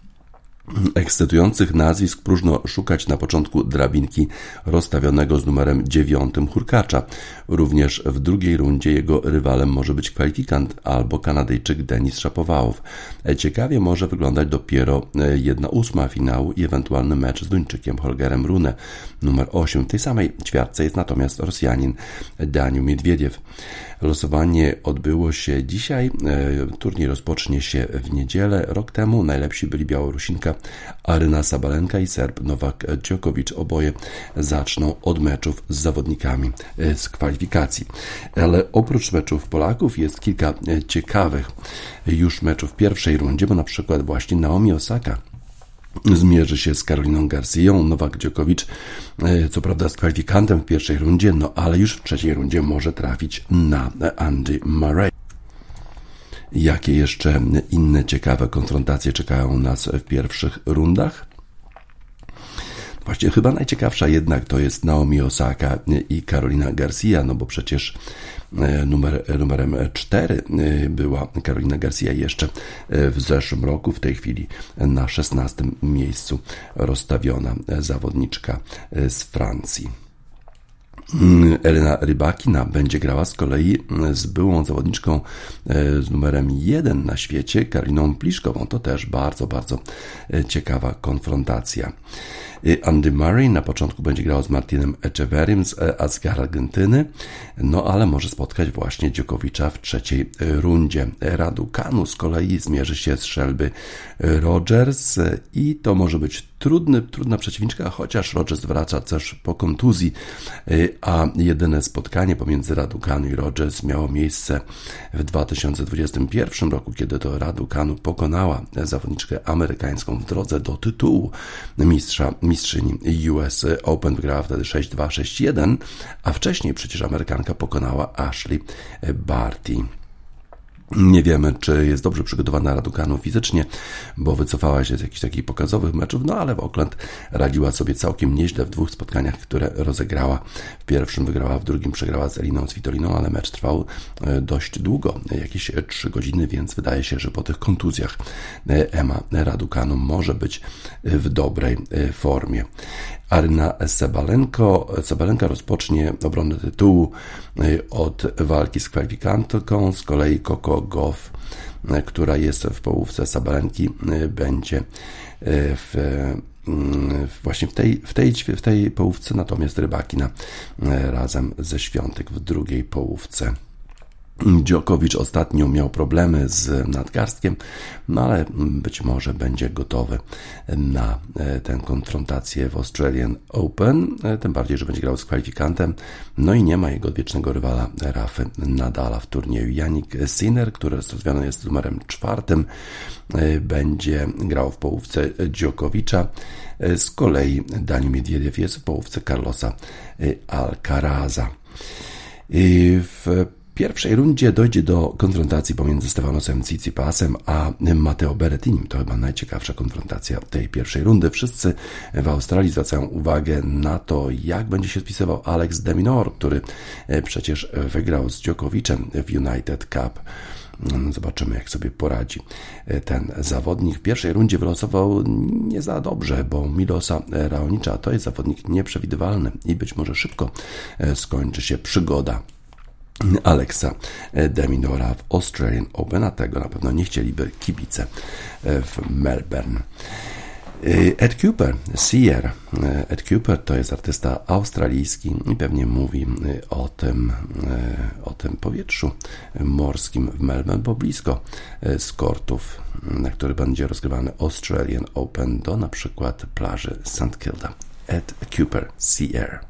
Ekscytujących 0.95 1.75
nazwisk 1.75 2.23
próżno 2.23 2.63
szukać 2.67 3.09
na 3.09 3.17
początku 3.17 3.65
drabinki 3.65 4.29
rozstawionego 4.67 5.39
z 5.39 5.47
numerem 5.47 5.89
dziewiątym 5.89 6.49
Hurkacza. 6.49 7.03
Również 7.49 8.03
w 8.07 8.21
drugiej 8.21 8.57
rundzie 8.57 8.93
jego 8.93 9.21
rywalem 9.21 9.69
może 9.69 9.95
być 9.95 10.11
kwalifikant 10.11 10.75
albo 10.85 11.19
Kanadyjczyk 11.19 11.83
Denis 11.83 12.19
Szapowałow. 12.19 12.83
Ciekawie 13.39 13.81
może 13.81 14.09
wyglądać 14.09 14.49
dopiero 14.49 15.07
e, 15.15 15.39
jedna 15.39 15.69
ósma 15.69 16.09
finału 16.09 16.53
i 16.53 16.65
ewentualny 16.65 17.17
mecz 17.17 17.45
z 17.45 17.49
Duńczykiem 17.49 17.99
Holgerem 17.99 18.47
Rune. 18.47 18.75
Numer 19.23 19.49
8 19.53 19.85
w 19.85 19.87
tej 19.87 20.01
samej 20.01 20.33
ćwiartce 20.45 20.85
jest 20.85 20.97
natomiast 20.97 21.41
Rosjanin 21.41 21.95
Daniu 22.39 22.83
Miedwiediew. 22.83 23.41
Losowanie 24.03 24.75
odbyło 24.85 25.33
się 25.33 25.65
dzisiaj. 25.65 26.11
E, 26.27 26.77
turniej 26.79 27.09
rozpocznie 27.09 27.61
się 27.61 27.87
w 27.91 28.13
niedzielę. 28.13 28.67
Rok 28.69 28.93
temu 28.93 29.25
najlepsi 29.25 29.67
byli 29.67 29.85
Białorusinka 29.85 30.55
Aryna 31.05 31.43
Sabalenka 31.43 31.99
i 31.99 32.07
Serb 32.07 32.41
Nowak 32.41 32.87
Djokovic. 32.97 33.53
Oboje 33.53 33.93
zaczną 34.37 34.95
od 35.03 35.19
meczów 35.19 35.65
z 35.69 35.77
zawodnikami 35.77 36.51
e, 36.79 36.95
z 36.95 37.09
kwalifikacji. 37.09 37.87
Ale 38.37 38.73
oprócz 38.73 39.13
meczów 39.13 39.49
Polaków 39.49 39.99
jest 39.99 40.21
kilka 40.21 40.55
e, 40.69 40.83
ciekawych 40.83 41.51
już 42.07 42.43
meczów 42.43 42.71
w 42.71 42.77
pierwszej 42.77 43.17
rundzie, 43.17 43.47
bo 43.47 43.55
na 43.55 43.65
przykład 43.65 44.03
właśnie 44.03 44.37
Naomi 44.37 44.73
Osaka 44.73 45.19
zmierzy 46.05 46.59
się 46.59 46.75
z 46.75 46.85
Karoliną 46.85 47.29
Garcją. 47.29 47.85
Nowak 47.85 48.19
Dziokowicz, 48.19 48.67
e, 49.23 49.49
co 49.49 49.61
prawda 49.61 49.89
z 49.89 49.97
kwalifikantem 49.97 50.61
w 50.61 50.65
pierwszej 50.65 50.99
rundzie, 50.99 51.33
no 51.33 51.53
ale 51.55 51.79
już 51.79 51.97
w 51.97 52.03
trzeciej 52.03 52.35
rundzie 52.35 52.63
może 52.63 52.93
trafić 52.93 53.45
na 53.51 53.91
Andy 54.17 54.61
Murray. 54.65 55.11
Jakie 56.53 56.93
jeszcze 56.93 57.41
inne 57.71 58.05
ciekawe 58.05 58.49
konfrontacje 58.49 59.13
czekają 59.13 59.59
nas 59.59 59.87
w 59.87 60.03
pierwszych 60.03 60.59
rundach? 60.67 61.27
Właściwie 63.05 63.33
chyba 63.33 63.53
najciekawsza 63.53 64.09
jednak 64.09 64.45
to 64.45 64.59
jest 64.59 64.85
Naomi 64.85 65.21
Osaka 65.21 65.79
i 66.09 66.23
Karolina 66.23 66.73
Garcia, 66.73 67.25
no 67.25 67.35
bo 67.35 67.47
przecież 67.47 67.95
numer, 68.87 69.39
numerem 69.39 69.77
4 69.93 70.35
e, 70.35 70.89
była 70.91 71.29
Karolina 71.43 71.79
Garcia 71.79 72.13
jeszcze 72.13 72.49
e, 72.89 73.11
w 73.11 73.21
zeszłym 73.21 73.65
roku, 73.65 73.93
w 73.93 74.01
tej 74.01 74.15
chwili 74.15 74.47
na 74.77 75.09
16 75.09 75.65
miejscu 75.83 76.39
rozstawiona 76.77 77.55
zawodniczka 77.79 78.61
z 79.09 79.23
Francji. 79.23 79.89
Mm, 81.15 81.59
Elena 81.63 81.99
Rybakina 82.01 82.65
będzie 82.65 82.99
grała 82.99 83.25
z 83.25 83.35
kolei 83.35 83.79
z 84.13 84.27
byłą 84.27 84.65
zawodniczką 84.65 85.21
e, 85.67 86.03
z 86.03 86.11
numerem 86.11 86.51
1 86.51 87.05
na 87.05 87.17
świecie, 87.17 87.65
Karoliną 87.65 88.15
Pliszkową. 88.15 88.67
To 88.67 88.79
też 88.79 89.07
bardzo, 89.07 89.47
bardzo 89.47 89.79
e, 90.35 90.45
ciekawa 90.45 90.95
konfrontacja. 91.01 91.93
Andy 92.83 93.13
Murray 93.13 93.49
na 93.49 93.63
początku 93.63 94.03
będzie 94.03 94.23
grał 94.23 94.43
z 94.43 94.51
Martinem 94.51 94.97
Echeverrym 95.03 95.65
z, 95.65 95.79
e, 95.79 96.09
z 96.09 96.27
Argentyny, 96.27 97.05
no 97.59 97.85
ale 97.85 98.07
może 98.07 98.29
spotkać 98.29 98.71
właśnie 98.71 99.13
Dziokowicza 99.13 99.71
w 99.71 99.81
trzeciej 99.81 100.31
rundzie. 100.41 101.07
Raducanu 101.21 102.07
z 102.07 102.17
kolei 102.17 102.59
zmierzy 102.59 102.97
się 102.97 103.17
z 103.17 103.21
Shelby 103.21 103.71
Rogers 104.21 105.19
i 105.55 105.77
to 105.77 105.95
może 105.95 106.19
być 106.19 106.49
trudny, 106.59 107.03
trudna 107.03 107.39
przeciwniczka, 107.39 107.91
chociaż 107.91 108.35
Rogers 108.35 108.61
wraca 108.61 109.01
też 109.01 109.35
po 109.35 109.55
kontuzji, 109.55 110.13
a 111.01 111.27
jedyne 111.37 111.83
spotkanie 111.83 112.37
pomiędzy 112.37 112.75
Raducanu 112.75 113.29
i 113.29 113.35
Rogers 113.35 113.83
miało 113.83 114.09
miejsce 114.09 114.61
w 115.15 115.25
2021 115.25 116.71
roku, 116.71 116.93
kiedy 116.93 117.19
to 117.19 117.39
Raducanu 117.39 117.97
pokonała 117.97 118.63
zawodniczkę 118.83 119.49
amerykańską 119.49 120.19
w 120.19 120.25
drodze 120.25 120.61
do 120.61 120.77
tytułu 120.77 121.31
mistrza, 121.79 122.35
mistrzyni 122.49 123.31
US 123.31 123.67
Open, 123.83 124.15
wygrała 124.15 124.43
wtedy 124.43 124.63
6-2, 124.63 125.09
6-1, 125.09 125.77
a 126.23 126.33
wcześniej 126.33 126.75
przecież 126.75 127.03
Amerykanka 127.03 127.55
pokonała 127.55 128.13
Ashley 128.17 128.61
Barty. 129.15 129.77
Nie 130.97 131.23
wiemy, 131.23 131.55
czy 131.61 131.87
jest 131.87 132.03
dobrze 132.03 132.25
przygotowana 132.25 132.75
Raducanu 132.75 133.19
fizycznie, 133.19 133.65
bo 134.17 134.37
wycofała 134.37 134.85
się 134.85 134.97
z 134.97 135.01
jakichś 135.01 135.21
takich 135.21 135.45
pokazowych 135.45 135.95
meczów, 135.95 136.23
no 136.25 136.37
ale 136.37 136.55
w 136.55 136.61
Oakland 136.61 136.97
radziła 137.31 137.73
sobie 137.73 137.95
całkiem 137.95 138.35
nieźle 138.35 138.65
w 138.65 138.71
dwóch 138.71 138.91
spotkaniach, 138.91 139.39
które 139.39 139.71
rozegrała. 139.75 140.41
W 140.79 140.85
pierwszym 140.85 141.27
wygrała, 141.27 141.59
w 141.59 141.65
drugim 141.65 141.93
przegrała 141.93 142.29
z 142.29 142.39
Eliną 142.39 142.67
Svitoliną, 142.67 143.17
ale 143.17 143.31
mecz 143.31 143.51
trwał 143.51 143.85
e, 144.21 144.41
dość 144.41 144.79
długo, 144.79 145.21
jakieś 145.41 145.71
3 145.89 146.11
godziny, 146.11 146.47
więc 146.47 146.75
wydaje 146.75 147.05
się, 147.05 147.19
że 147.19 147.31
po 147.31 147.43
tych 147.43 147.59
kontuzjach 147.59 148.19
e, 148.71 148.93
Emma 148.93 149.23
Raducanu 149.33 149.97
może 149.97 150.35
być 150.35 150.61
w 151.05 151.29
dobrej 151.29 151.77
e, 151.91 152.13
formie. 152.13 152.65
Aryna 153.31 153.75
Sebalenko. 153.87 154.95
Sebalenka 155.03 155.49
rozpocznie 155.49 156.13
obronę 156.25 156.57
tytułu 156.57 157.13
y, 157.65 157.91
od 157.91 158.23
walki 158.41 158.81
z 158.81 158.89
kwalifikantką, 158.89 159.93
z 159.93 160.03
kolei 160.03 160.41
Coco 160.41 160.81
Goff, 160.81 161.31
y, 161.91 162.03
która 162.03 162.37
jest 162.37 162.65
w 162.65 162.81
połówce 162.81 163.27
Sabalenki, 163.27 163.89
y, 164.25 164.29
będzie 164.29 164.83
w 165.77 166.35
właśnie 167.43 167.69
w 167.69 167.75
tej, 167.75 168.03
w 168.05 168.15
tej, 168.15 168.33
w 168.35 168.63
tej 168.63 168.91
połówce, 168.91 169.35
natomiast 169.35 169.79
Rybakina 169.79 170.31
razem 171.11 171.55
ze 171.59 171.79
Świątek 171.79 172.31
w 172.31 172.41
drugiej 172.41 172.85
połówce. 172.85 173.55
Dziokowicz 174.63 175.17
ostatnio 175.17 175.69
miał 175.69 175.91
problemy 175.91 176.49
z 176.49 176.89
nadgarstkiem, 176.89 177.57
no 178.09 178.23
ale 178.23 178.45
być 178.57 179.05
może 179.05 179.35
będzie 179.35 179.71
gotowy 179.71 180.19
na 180.77 181.19
e, 181.37 181.61
tę 181.61 181.81
konfrontację 181.85 182.69
w 182.69 182.77
Australian 182.77 183.37
Open, 183.49 184.17
e, 184.25 184.39
tym 184.39 184.53
bardziej, 184.53 184.79
że 184.79 184.87
będzie 184.87 185.01
grał 185.01 185.17
z 185.17 185.25
kwalifikantem. 185.25 185.95
No 186.39 186.55
i 186.55 186.63
nie 186.63 186.77
ma 186.77 186.91
jego 186.91 187.13
wiecznego 187.13 187.53
rywala 187.53 187.91
Rafy 188.03 188.51
Nadala 188.59 189.21
w 189.21 189.27
turnieju. 189.27 189.69
Janik 189.69 190.17
Sinner, 190.27 190.73
który 190.73 190.97
rozwiązany 190.97 191.47
jest 191.47 191.65
numerem 191.65 192.01
czwartym, 192.07 192.65
e, 193.35 193.61
będzie 193.61 194.27
grał 194.39 194.71
w 194.71 194.77
połówce 194.77 195.31
Dziokowicza. 195.49 196.27
Z 196.97 197.11
kolei 197.11 197.65
Daniel 197.81 198.13
Miedwiediew 198.13 198.59
jest 198.59 198.77
w 198.77 198.85
połówce 198.85 199.21
Carlosa 199.21 199.73
Alcaraza. 200.47 201.51
I 202.51 203.01
w 203.03 203.47
pierwszej 203.79 204.17
rundzie 204.17 204.53
dojdzie 204.53 204.83
do 204.83 205.15
konfrontacji 205.19 205.75
pomiędzy 205.75 206.11
Stefanosem 206.11 206.63
Tsitsipasem 206.63 207.37
a 207.47 207.73
Matteo 207.95 208.35
Berrettinim. 208.35 208.87
To 208.87 208.99
chyba 208.99 209.17
najciekawsza 209.17 209.73
konfrontacja 209.73 210.41
tej 210.41 210.69
pierwszej 210.69 211.05
rundy. 211.05 211.31
Wszyscy 211.31 211.75
w 212.15 212.29
Australii 212.29 212.71
zwracają 212.71 213.07
uwagę 213.07 213.63
na 213.63 213.99
to, 213.99 214.29
jak 214.45 214.67
będzie 214.67 214.89
się 214.89 215.01
spisywał 215.01 215.43
Alex 215.45 215.81
Deminor, 215.81 216.35
który 216.35 216.61
e, 217.07 217.23
przecież 217.23 217.73
wygrał 217.73 218.31
z 218.31 218.41
Djokovicem 218.41 219.11
w 219.27 219.37
United 219.37 219.85
Cup. 219.85 220.21
No, 220.81 221.13
zobaczymy, 221.13 221.55
jak 221.55 221.71
sobie 221.71 221.91
poradzi 221.91 222.41
e, 222.87 223.01
ten 223.01 223.33
zawodnik. 223.39 223.99
W 223.99 224.03
pierwszej 224.03 224.33
rundzie 224.33 224.59
wylosował 224.59 225.23
nie 225.69 225.83
za 225.83 226.01
dobrze, 226.01 226.45
bo 226.45 226.69
Milosa 226.69 227.23
Raonicza 227.31 227.99
to 227.99 228.13
jest 228.13 228.25
zawodnik 228.25 228.69
nieprzewidywalny 228.69 229.51
i 229.65 229.75
być 229.75 229.97
może 229.97 230.15
szybko 230.15 230.51
e, 230.99 231.17
skończy 231.17 231.63
się 231.63 231.79
przygoda 231.79 232.43
Alexa 233.45 233.95
Deminora 234.49 235.15
w 235.15 235.25
Australian 235.35 235.87
Open, 235.93 236.25
a 236.25 236.31
tego 236.31 236.61
na 236.61 236.69
pewno 236.69 236.93
nie 236.93 237.05
chcieliby 237.05 237.51
kibice 237.61 238.07
w 238.63 239.11
Melbourne. 239.11 239.83
Ed 241.19 241.45
Cooper, 241.45 241.77
Seer. 241.95 242.53
Ed 243.09 243.23
Cooper 243.31 243.59
to 243.59 243.77
jest 243.77 243.93
artysta 243.93 244.41
australijski 244.47 245.35
i 245.53 245.57
pewnie 245.57 245.87
mówi 245.87 246.27
o 246.71 246.89
tym, 246.89 247.33
o 248.25 248.31
tym 248.31 248.57
powietrzu 248.57 249.11
morskim 249.61 250.31
w 250.31 250.41
Melbourne, 250.41 250.83
bo 250.83 250.95
blisko 250.95 251.41
z 251.99 252.13
kortów, 252.13 252.81
na 253.03 253.31
których 253.31 253.57
będzie 253.57 253.87
rozgrywany 253.87 254.33
Australian 254.41 255.05
Open 255.15 255.59
do 255.59 255.77
na 255.77 255.89
przykład 255.89 256.47
plaży 256.55 256.99
St. 257.05 257.39
Kilda. 257.39 257.75
Ed 258.07 258.35
Cooper, 258.59 258.89
Seer. 258.99 259.61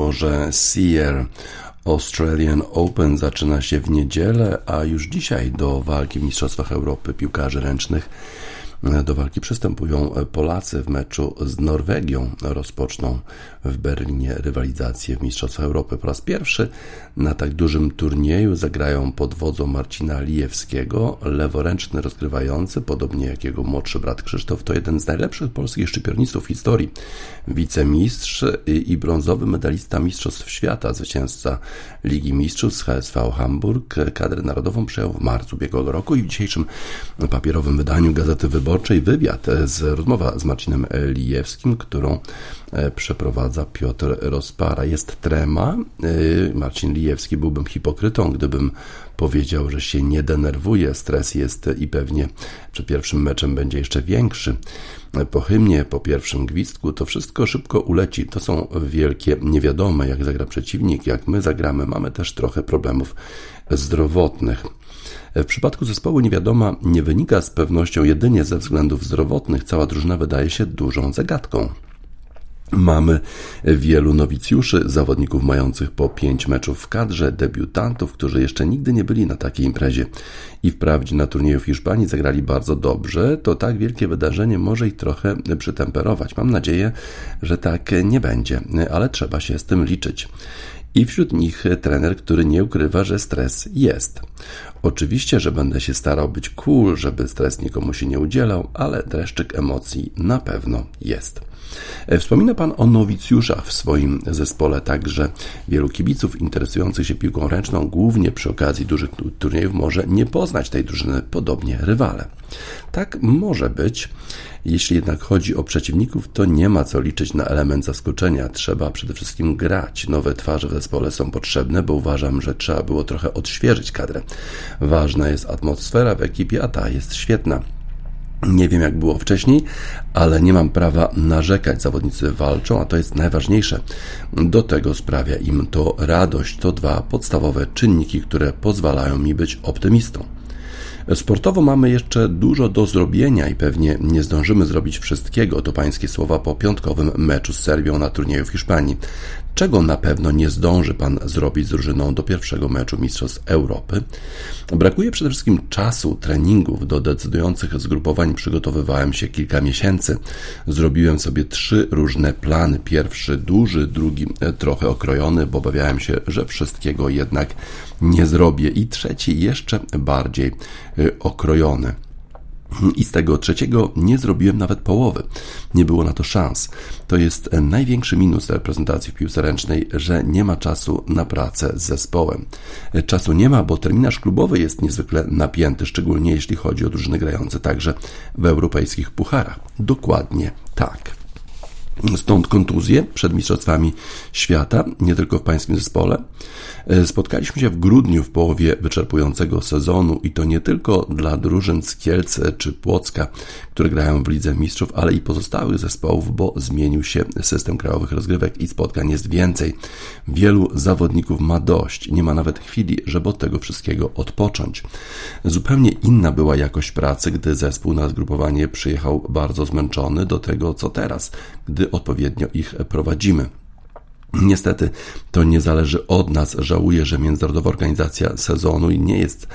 Utworze 0.00 0.52
Seer. 0.52 1.26
Australian 1.84 2.62
Open 2.72 3.18
zaczyna 3.18 3.62
się 3.62 3.80
w 3.80 3.90
niedzielę, 3.90 4.58
a 4.66 4.84
już 4.84 5.06
dzisiaj 5.06 5.50
do 5.50 5.80
walki 5.80 6.20
w 6.20 6.22
Mistrzostwach 6.22 6.72
Europy 6.72 7.14
piłkarzy 7.14 7.60
ręcznych 7.60 8.08
do 9.04 9.14
walki 9.14 9.40
przystępują 9.40 10.14
Polacy 10.32 10.82
w 10.82 10.88
meczu 10.88 11.34
z 11.40 11.60
Norwegią. 11.60 12.30
Rozpoczną 12.42 13.18
w 13.64 13.76
Berlinie 13.76 14.34
rywalizację 14.34 15.16
w 15.16 15.22
Mistrzostwach 15.22 15.66
Europy. 15.66 15.96
Po 15.96 16.06
raz 16.06 16.20
pierwszy 16.20 16.68
na 17.16 17.34
tak 17.34 17.54
dużym 17.54 17.90
turnieju 17.90 18.56
zagrają 18.56 19.12
pod 19.12 19.34
wodzą 19.34 19.66
Marcina 19.66 20.20
Lijewskiego. 20.20 21.18
Leworęczny 21.22 22.00
rozgrywający, 22.00 22.80
podobnie 22.80 23.26
jak 23.26 23.44
jego 23.44 23.62
młodszy 23.62 23.98
brat 23.98 24.22
Krzysztof, 24.22 24.62
to 24.62 24.74
jeden 24.74 25.00
z 25.00 25.06
najlepszych 25.06 25.52
polskich 25.52 25.88
szczypiornistów 25.88 26.44
w 26.44 26.48
historii. 26.48 26.90
Wicemistrz 27.48 28.44
i 28.66 28.96
brązowy 28.96 29.46
medalista 29.46 29.98
Mistrzostw 29.98 30.50
Świata, 30.50 30.92
zwycięzca 30.92 31.58
Ligi 32.04 32.32
Mistrzów 32.32 32.74
z 32.74 32.82
HSV 32.82 33.32
Hamburg. 33.36 33.94
Kadrę 34.14 34.42
narodową 34.42 34.86
przejął 34.86 35.12
w 35.12 35.20
marcu 35.20 35.56
ubiegłego 35.56 35.92
roku 35.92 36.14
i 36.14 36.22
w 36.22 36.26
dzisiejszym 36.26 36.64
papierowym 37.30 37.76
wydaniu 37.76 38.12
Gazety 38.12 38.48
Wyborczej 38.48 38.69
wywiad 39.02 39.46
z 39.64 39.82
rozmowa 39.82 40.38
z 40.38 40.44
Marcinem 40.44 40.86
Lijewskim, 40.92 41.76
którą 41.76 42.18
E, 42.72 42.90
przeprowadza 42.90 43.64
Piotr 43.64 44.16
Rozpara. 44.20 44.84
Jest 44.84 45.20
trema. 45.20 45.76
E, 46.02 46.54
Marcin 46.54 46.92
Lijewski 46.92 47.36
byłbym 47.36 47.64
hipokrytą, 47.64 48.32
gdybym 48.32 48.70
powiedział, 49.16 49.70
że 49.70 49.80
się 49.80 50.02
nie 50.02 50.22
denerwuje. 50.22 50.94
Stres 50.94 51.34
jest 51.34 51.70
i 51.78 51.88
pewnie 51.88 52.28
przed 52.72 52.86
pierwszym 52.86 53.22
meczem 53.22 53.54
będzie 53.54 53.78
jeszcze 53.78 54.02
większy. 54.02 54.56
E, 55.14 55.26
po 55.26 55.40
hymnie, 55.40 55.84
po 55.84 56.00
pierwszym 56.00 56.46
gwizdku, 56.46 56.92
to 56.92 57.06
wszystko 57.06 57.46
szybko 57.46 57.80
uleci. 57.80 58.26
To 58.26 58.40
są 58.40 58.66
wielkie 58.82 59.36
niewiadome, 59.40 60.08
jak 60.08 60.24
zagra 60.24 60.46
przeciwnik, 60.46 61.06
jak 61.06 61.28
my 61.28 61.42
zagramy. 61.42 61.86
Mamy 61.86 62.10
też 62.10 62.32
trochę 62.32 62.62
problemów 62.62 63.14
zdrowotnych. 63.70 64.64
W 65.34 65.44
przypadku 65.44 65.84
zespołu 65.84 66.20
niewiadoma 66.20 66.76
nie 66.82 67.02
wynika 67.02 67.42
z 67.42 67.50
pewnością 67.50 68.04
jedynie 68.04 68.44
ze 68.44 68.58
względów 68.58 69.04
zdrowotnych. 69.04 69.64
Cała 69.64 69.86
drużyna 69.86 70.16
wydaje 70.16 70.50
się 70.50 70.66
dużą 70.66 71.12
zagadką. 71.12 71.68
Mamy 72.72 73.20
wielu 73.64 74.14
nowicjuszy, 74.14 74.82
zawodników 74.86 75.42
mających 75.42 75.90
po 75.90 76.08
pięć 76.08 76.48
meczów 76.48 76.80
w 76.80 76.88
kadrze, 76.88 77.32
debiutantów, 77.32 78.12
którzy 78.12 78.40
jeszcze 78.40 78.66
nigdy 78.66 78.92
nie 78.92 79.04
byli 79.04 79.26
na 79.26 79.36
takiej 79.36 79.66
imprezie. 79.66 80.06
I 80.62 80.70
wprawdzie 80.70 81.16
na 81.16 81.26
turnieju 81.26 81.60
w 81.60 81.64
Hiszpanii 81.64 82.06
zagrali 82.06 82.42
bardzo 82.42 82.76
dobrze, 82.76 83.36
to 83.36 83.54
tak 83.54 83.78
wielkie 83.78 84.08
wydarzenie 84.08 84.58
może 84.58 84.88
ich 84.88 84.96
trochę 84.96 85.36
przytemperować. 85.58 86.36
Mam 86.36 86.50
nadzieję, 86.50 86.92
że 87.42 87.58
tak 87.58 87.90
nie 88.04 88.20
będzie, 88.20 88.60
ale 88.90 89.08
trzeba 89.08 89.40
się 89.40 89.58
z 89.58 89.64
tym 89.64 89.84
liczyć. 89.84 90.28
I 90.94 91.04
wśród 91.04 91.32
nich 91.32 91.64
trener, 91.82 92.16
który 92.16 92.44
nie 92.44 92.64
ukrywa, 92.64 93.04
że 93.04 93.18
stres 93.18 93.68
jest. 93.72 94.20
Oczywiście, 94.82 95.40
że 95.40 95.52
będę 95.52 95.80
się 95.80 95.94
starał 95.94 96.28
być 96.28 96.48
cool, 96.48 96.96
żeby 96.96 97.28
stres 97.28 97.62
nikomu 97.62 97.92
się 97.92 98.06
nie 98.06 98.18
udzielał, 98.18 98.68
ale 98.74 99.02
dreszczyk 99.02 99.58
emocji 99.58 100.12
na 100.16 100.38
pewno 100.38 100.86
jest. 101.00 101.49
E, 102.06 102.18
wspomina 102.18 102.54
Pan 102.54 102.72
o 102.76 102.86
nowicjuszach 102.86 103.66
w 103.66 103.72
swoim 103.72 104.22
zespole, 104.26 104.80
także 104.80 105.28
wielu 105.68 105.88
kibiców 105.88 106.40
interesujących 106.40 107.06
się 107.06 107.14
piłką 107.14 107.48
ręczną, 107.48 107.88
głównie 107.88 108.32
przy 108.32 108.50
okazji 108.50 108.86
dużych 108.86 109.10
turniejów, 109.38 109.74
może 109.74 110.04
nie 110.06 110.26
poznać 110.26 110.70
tej 110.70 110.84
drużyny, 110.84 111.22
podobnie 111.30 111.78
rywale. 111.80 112.28
Tak 112.92 113.18
może 113.22 113.70
być. 113.70 114.08
Jeśli 114.64 114.96
jednak 114.96 115.20
chodzi 115.20 115.56
o 115.56 115.64
przeciwników, 115.64 116.28
to 116.32 116.44
nie 116.44 116.68
ma 116.68 116.84
co 116.84 117.00
liczyć 117.00 117.34
na 117.34 117.44
element 117.44 117.84
zaskoczenia. 117.84 118.48
Trzeba 118.48 118.90
przede 118.90 119.14
wszystkim 119.14 119.56
grać. 119.56 120.08
Nowe 120.08 120.34
twarze 120.34 120.68
w 120.68 120.72
zespole 120.72 121.10
są 121.10 121.30
potrzebne, 121.30 121.82
bo 121.82 121.94
uważam, 121.94 122.42
że 122.42 122.54
trzeba 122.54 122.82
było 122.82 123.04
trochę 123.04 123.34
odświeżyć 123.34 123.92
kadrę. 123.92 124.22
Ważna 124.80 125.28
jest 125.28 125.50
atmosfera 125.50 126.14
w 126.14 126.22
ekipie, 126.22 126.62
a 126.62 126.68
ta 126.68 126.88
jest 126.88 127.14
świetna. 127.14 127.60
Nie 128.48 128.68
wiem, 128.68 128.82
jak 128.82 128.98
było 128.98 129.18
wcześniej, 129.18 129.64
ale 130.14 130.40
nie 130.40 130.52
mam 130.52 130.70
prawa 130.70 131.10
narzekać. 131.16 131.82
Zawodnicy 131.82 132.32
walczą, 132.32 132.80
a 132.80 132.84
to 132.84 132.96
jest 132.96 133.14
najważniejsze. 133.14 133.80
Do 134.32 134.62
tego 134.62 134.94
sprawia 134.94 135.36
im 135.36 135.66
to 135.66 135.96
radość. 135.98 136.56
To 136.58 136.72
dwa 136.72 137.02
podstawowe 137.02 137.66
czynniki, 137.74 138.20
które 138.20 138.52
pozwalają 138.52 139.18
mi 139.18 139.34
być 139.34 139.58
optymistą. 139.62 140.24
Sportowo 141.14 141.60
mamy 141.60 141.90
jeszcze 141.90 142.28
dużo 142.28 142.68
do 142.68 142.86
zrobienia 142.86 143.48
i 143.48 143.54
pewnie 143.54 143.98
nie 144.00 144.22
zdążymy 144.22 144.66
zrobić 144.66 144.98
wszystkiego. 144.98 145.62
To 145.62 145.72
pańskie 145.72 146.08
słowa 146.08 146.38
po 146.38 146.54
piątkowym 146.54 147.10
meczu 147.16 147.52
z 147.52 147.58
Serbią 147.58 147.98
na 147.98 148.10
turnieju 148.10 148.44
w 148.44 148.50
Hiszpanii. 148.50 148.96
Czego 149.54 149.82
na 149.82 149.96
pewno 149.96 150.30
nie 150.30 150.50
zdąży 150.50 150.94
Pan 150.94 151.18
zrobić 151.24 151.66
z 151.66 151.70
drużyną 151.70 152.14
do 152.14 152.22
pierwszego 152.22 152.68
meczu 152.68 152.98
Mistrzostw 152.98 153.42
Europy? 153.46 154.02
Brakuje 154.72 155.10
przede 155.10 155.30
wszystkim 155.30 155.60
czasu, 155.68 156.14
treningów. 156.20 156.86
Do 156.86 157.00
decydujących 157.00 157.80
zgrupowań 157.80 158.34
przygotowywałem 158.34 159.12
się 159.12 159.28
kilka 159.28 159.60
miesięcy. 159.60 160.16
Zrobiłem 160.66 161.18
sobie 161.18 161.44
trzy 161.44 161.88
różne 161.90 162.32
plany. 162.32 162.78
Pierwszy 162.84 163.36
duży, 163.36 163.86
drugi 163.86 164.26
e, 164.40 164.52
trochę 164.52 164.88
okrojony, 164.88 165.46
bo 165.46 165.58
obawiałem 165.58 166.00
się, 166.00 166.20
że 166.26 166.46
wszystkiego 166.46 167.08
jednak 167.08 167.54
nie 168.00 168.26
zrobię. 168.26 168.68
I 168.68 168.86
trzeci 168.86 169.40
jeszcze 169.40 169.80
bardziej 169.98 170.46
e, 170.46 170.52
okrojony. 171.20 171.94
I 172.96 173.04
z 173.04 173.10
tego 173.10 173.38
trzeciego 173.38 173.90
nie 173.96 174.18
zrobiłem 174.18 174.58
nawet 174.58 174.78
połowy. 174.78 175.22
Nie 175.74 175.84
było 175.84 176.04
na 176.04 176.12
to 176.12 176.22
szans. 176.22 176.68
To 177.06 177.16
jest 177.16 177.50
największy 177.52 178.16
minus 178.16 178.50
reprezentacji 178.50 179.12
w 179.12 179.14
piłce 179.14 179.42
ręcznej, 179.42 179.88
że 179.92 180.24
nie 180.24 180.44
ma 180.44 180.56
czasu 180.56 181.04
na 181.08 181.24
pracę 181.24 181.72
z 181.74 181.82
zespołem. 181.82 182.46
Czasu 183.06 183.32
nie 183.32 183.50
ma, 183.50 183.62
bo 183.62 183.76
terminarz 183.76 184.20
klubowy 184.20 184.58
jest 184.58 184.82
niezwykle 184.82 185.24
napięty, 185.28 185.86
szczególnie 185.86 186.30
jeśli 186.30 186.56
chodzi 186.56 186.86
o 186.86 186.90
drużyny 186.90 187.18
grające 187.18 187.60
także 187.60 187.94
w 188.38 188.46
europejskich 188.46 189.10
pucharach. 189.10 189.60
Dokładnie 189.78 190.50
tak. 190.74 191.19
Stąd 192.16 192.48
kontuzje 192.48 193.02
przed 193.02 193.32
Mistrzostwami 193.32 193.92
Świata, 194.32 194.84
nie 195.00 195.14
tylko 195.14 195.38
w 195.38 195.42
pańskim 195.42 195.76
zespole. 195.76 196.22
E, 196.86 197.06
spotkaliśmy 197.06 197.62
się 197.62 197.70
w 197.70 197.78
grudniu 197.78 198.22
w 198.22 198.30
połowie 198.30 198.76
wyczerpującego 198.80 199.60
sezonu 199.60 200.20
i 200.22 200.30
to 200.30 200.44
nie 200.44 200.60
tylko 200.60 201.06
dla 201.10 201.36
drużyn 201.36 201.82
z 201.82 201.96
Kielce 201.96 202.52
czy 202.52 202.72
Płocka, 202.72 203.26
które 203.70 203.90
grają 203.90 204.22
w 204.22 204.28
Lidze 204.28 204.54
Mistrzów, 204.54 204.92
ale 204.94 205.12
i 205.12 205.20
pozostałych 205.20 205.78
zespołów, 205.78 206.36
bo 206.36 206.54
zmienił 206.56 207.02
się 207.02 207.24
system 207.42 207.78
krajowych 207.78 208.12
rozgrywek 208.12 208.60
i 208.60 208.68
spotkań 208.68 209.10
jest 209.10 209.30
więcej. 209.30 209.74
Wielu 210.28 210.70
zawodników 210.74 211.40
ma 211.40 211.60
dość, 211.60 212.10
nie 212.10 212.22
ma 212.22 212.34
nawet 212.34 212.58
chwili, 212.58 212.98
żeby 213.06 213.28
od 213.28 213.38
tego 213.38 213.58
wszystkiego 213.58 214.10
odpocząć. 214.14 214.82
Zupełnie 215.44 215.90
inna 215.90 216.32
była 216.32 216.56
jakość 216.56 216.92
pracy, 216.92 217.30
gdy 217.30 217.54
zespół 217.54 217.94
na 217.94 218.08
zgrupowanie 218.08 218.68
przyjechał 218.68 219.26
bardzo 219.28 219.66
zmęczony 219.66 220.26
do 220.26 220.38
tego, 220.38 220.74
co 220.74 220.90
teraz, 220.90 221.30
gdy 221.68 221.89
odpowiednio 221.90 222.46
ich 222.54 222.74
prowadzimy. 222.88 223.48
Niestety 224.34 224.90
to 225.30 225.44
nie 225.44 225.60
zależy 225.60 226.06
od 226.06 226.30
nas. 226.30 226.56
Żałuję, 226.58 227.06
że 227.06 227.18
międzynarodowa 227.18 227.70
organizacja 227.70 228.36
sezonu 228.36 228.90
nie 228.90 229.18
jest 229.18 229.46